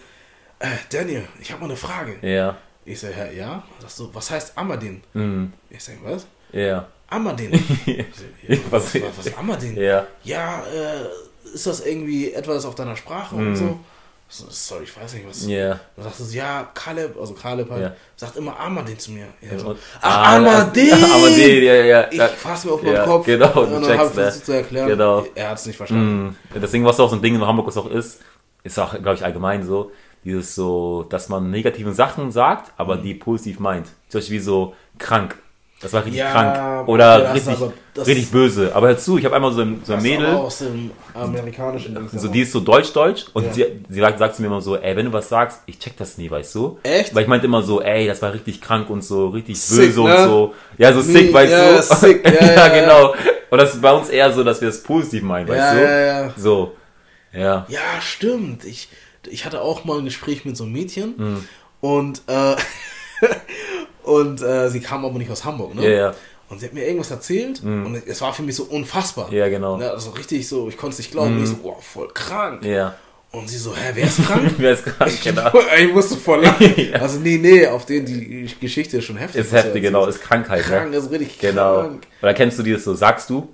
[0.60, 2.14] äh, Daniel, ich habe mal eine Frage.
[2.22, 3.62] Ja, Ich sage, ja, ja.
[3.80, 5.02] Sagst du, was heißt Amadin?
[5.14, 5.52] Mhm.
[5.70, 6.26] Ich sage, was?
[6.52, 6.86] ja.
[7.08, 7.52] Amadin.
[7.86, 9.76] Ich so, ja, Was- was, was, was ist Amadin?
[9.76, 10.06] Ja.
[10.24, 13.78] Ja, äh, ist das irgendwie etwas auf deiner Sprache und so?
[14.28, 14.46] So?
[14.48, 15.46] Sorry, ich weiß nicht, was.
[15.46, 15.78] Ja.
[15.96, 17.92] Dann sagt es, ja, Kaleb, also Kaleb halt, Ja.
[18.16, 19.26] sagt immer Amadin zu mir.
[19.40, 20.92] Ich so, Ach, Ah, Amadin!
[21.14, 22.06] Amadin, ja, ja.
[22.10, 22.28] Ich ja.
[22.28, 23.26] fass mir auf meinen Ja, Kopf.
[23.26, 24.22] genau, du und dann habe ich ne?
[24.22, 24.88] versucht zu erklären.
[24.88, 25.24] Genau.
[25.34, 26.37] Er hat es nicht verstanden.
[26.52, 28.20] Ja, Deswegen, was auch so ein Ding in Hamburg was auch ist,
[28.62, 29.92] ist auch, glaube ich, allgemein so,
[30.24, 33.88] dieses so, dass man negative Sachen sagt, aber die positiv meint.
[34.08, 35.37] Zum Beispiel wie so krank.
[35.80, 36.88] Das war richtig Ja, krank.
[36.88, 37.72] Oder ist richtig, aber-
[38.06, 38.70] richtig böse.
[38.74, 42.08] Aber hör zu, ich habe einmal so ein, so ein Mädel, aus dem amerikanischen Ding.
[42.10, 43.52] so, die ist so deutsch-deutsch und Ja.
[43.52, 46.16] sie, sie sagt, zu mir immer so, ey, wenn du was sagst, ich check das
[46.16, 46.78] nie, weißt du?
[46.84, 47.14] Echt?
[47.14, 50.02] Weil ich meinte immer so, ey, das war richtig krank und so, richtig Sick, böse
[50.04, 50.16] ne?
[50.16, 50.54] und so.
[50.78, 51.82] Ja, so sick, Nee, weißt ja, du?
[51.82, 53.14] sick, ja, ja, genau.
[53.50, 55.82] Und das ist bei uns eher so, dass wir es positiv meinen, weißt du?
[55.82, 56.32] ja, ja.
[56.37, 56.72] So.
[57.32, 57.66] Ja.
[57.68, 58.64] Ja, stimmt.
[58.64, 58.88] Ich,
[59.28, 61.48] ich hatte auch mal ein Gespräch mit so einem Mädchen Hm.
[61.80, 62.56] und, äh,
[64.04, 65.82] und äh, sie kam aber nicht aus Hamburg, ne?
[65.84, 66.14] Ja, ja.
[66.50, 69.32] Und sie hat mir irgendwas erzählt und es war für mich so unfassbar.
[69.32, 69.78] Ja, genau.
[69.78, 71.42] Ne, also richtig so, ich konnte es nicht glauben.
[71.42, 72.62] Ich so, boah, voll krank.
[72.64, 72.94] Ja.
[73.32, 74.52] Und sie so, hä, wer ist krank?
[74.58, 75.50] Wer ist krank, genau.
[75.80, 76.72] ich musste voll lachen.
[76.92, 77.00] Ja.
[77.00, 79.40] Also nee, nee, auf den die Geschichte ist schon heftig.
[79.40, 80.98] Ist heftig, genau, ist Krankheit, Krank ne?
[80.98, 81.80] ist richtig Genau.
[81.80, 82.06] krank.
[82.22, 83.48] Oder kennst du dieses so, sagst du?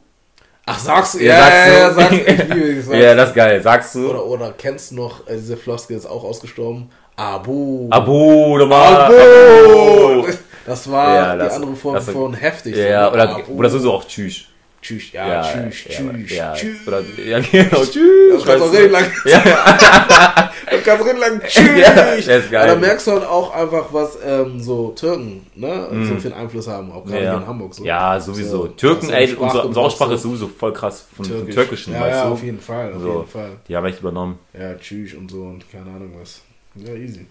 [0.66, 1.18] Ach, sagst du?
[1.20, 1.78] Ja, Ja, sagst ja, du.
[1.78, 2.16] ja, sagst du.
[2.16, 3.62] Ich liebe dich, sagst Ja, das ist geil.
[3.62, 4.10] Sagst du?
[4.10, 6.90] Oder, oder kennst du noch, äh, diese Floskel ist auch ausgestorben.
[7.20, 7.86] Abu.
[7.90, 8.94] Abu, nochmal.
[9.04, 10.26] Abu.
[10.64, 12.76] Das war Ja, die das- andere Form von heftig.
[12.76, 13.52] Ja, ja, so, oder, Abu.
[13.52, 14.44] oder sowieso auch Tschüss.
[14.80, 16.88] Tschüss, ja, tschüss, tschüss, ja, tschüss.
[16.88, 18.32] Oder, ja, genau, Tschüss.
[18.32, 19.04] Das kannst du weißt reden lang.
[19.26, 19.42] Ja,
[20.70, 21.40] Das kannst du reden lang.
[21.46, 22.26] Tschüss.
[22.26, 22.62] Ja, ist geil.
[22.62, 26.66] Aber da merkst du halt auch einfach, was ähm, so Türken ne, so viel Einfluss
[26.66, 27.32] haben, auch gerade ja.
[27.32, 27.74] hier in Hamburg.
[27.74, 27.84] So.
[27.84, 28.62] ja, sowieso.
[28.62, 31.54] So, Türken, ey, so unsere, unsere Aussprache so ist sowieso voll krass von, von Türkisch.
[31.54, 32.32] Türkischen, ja, weißt ja, du?
[32.32, 33.12] auf jeden Fall, auf So.
[33.18, 33.50] jeden Fall.
[33.68, 34.38] Die haben echt übernommen.
[34.58, 36.40] Ja, tschüss und so und keine Ahnung was.
[36.74, 37.26] Ja, easy.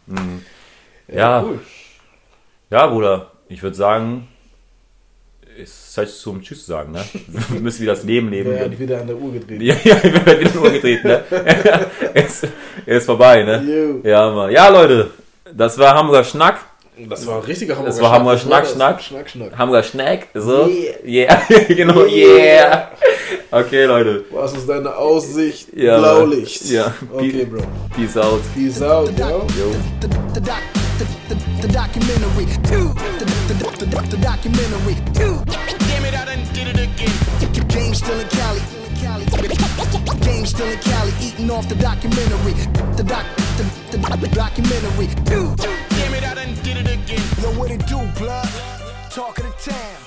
[1.08, 1.60] Ja, cool.
[2.70, 4.28] Ja, Bruder, ich würde sagen,
[5.58, 7.04] es ist Zeit zum Tschüss zu sagen, ne?
[7.50, 8.52] Wir müssen wieder das Leben leben.
[8.52, 9.62] Der hat wieder an der Uhr gedreht.
[9.62, 11.24] Ja, ja, wir werden wieder nur gedreht, ne?
[12.14, 12.48] er, ist,
[12.86, 13.64] er ist vorbei, ne?
[14.04, 14.08] Jo.
[14.08, 14.52] Ja, Mann.
[14.52, 15.10] Ja, Leute,
[15.54, 16.66] das war Hamburger Schnack.
[17.08, 18.68] Das war ein richtiger Hamburger Das war Hamburger Schnack.
[18.68, 19.30] Schnack, Schnack.
[19.30, 19.58] Schnack, Schnack.
[19.58, 20.70] Hamburger Schnack, so.
[21.06, 21.42] Yeah.
[21.68, 22.92] genau, yeah.
[23.52, 24.26] Okay, Leute.
[24.30, 25.76] Was ist deine Aussicht?
[25.76, 26.70] Ja, Blaulicht.
[26.70, 26.94] ja.
[27.12, 27.64] Okay, Bro.
[27.96, 28.42] Peace out.
[28.54, 29.42] Peace out, yo.
[30.00, 30.62] the, the, the, doc,
[31.00, 32.46] the, the, the documentary.
[32.70, 34.94] Two, the, the, the, the, the documentary.
[35.16, 35.42] Two.
[35.90, 37.68] Damn it, I done did it again.
[37.70, 38.62] Game still in Cali.
[40.22, 42.54] Game still in Cali, eating off the documentary.
[42.98, 43.26] The doc,
[43.58, 43.64] the,
[43.98, 45.08] the, the documentary.
[45.26, 45.56] Two.
[45.56, 47.24] Damn it, I done did it again.
[47.42, 48.48] Yo, what it do, blood?
[49.10, 50.06] Talk of the town.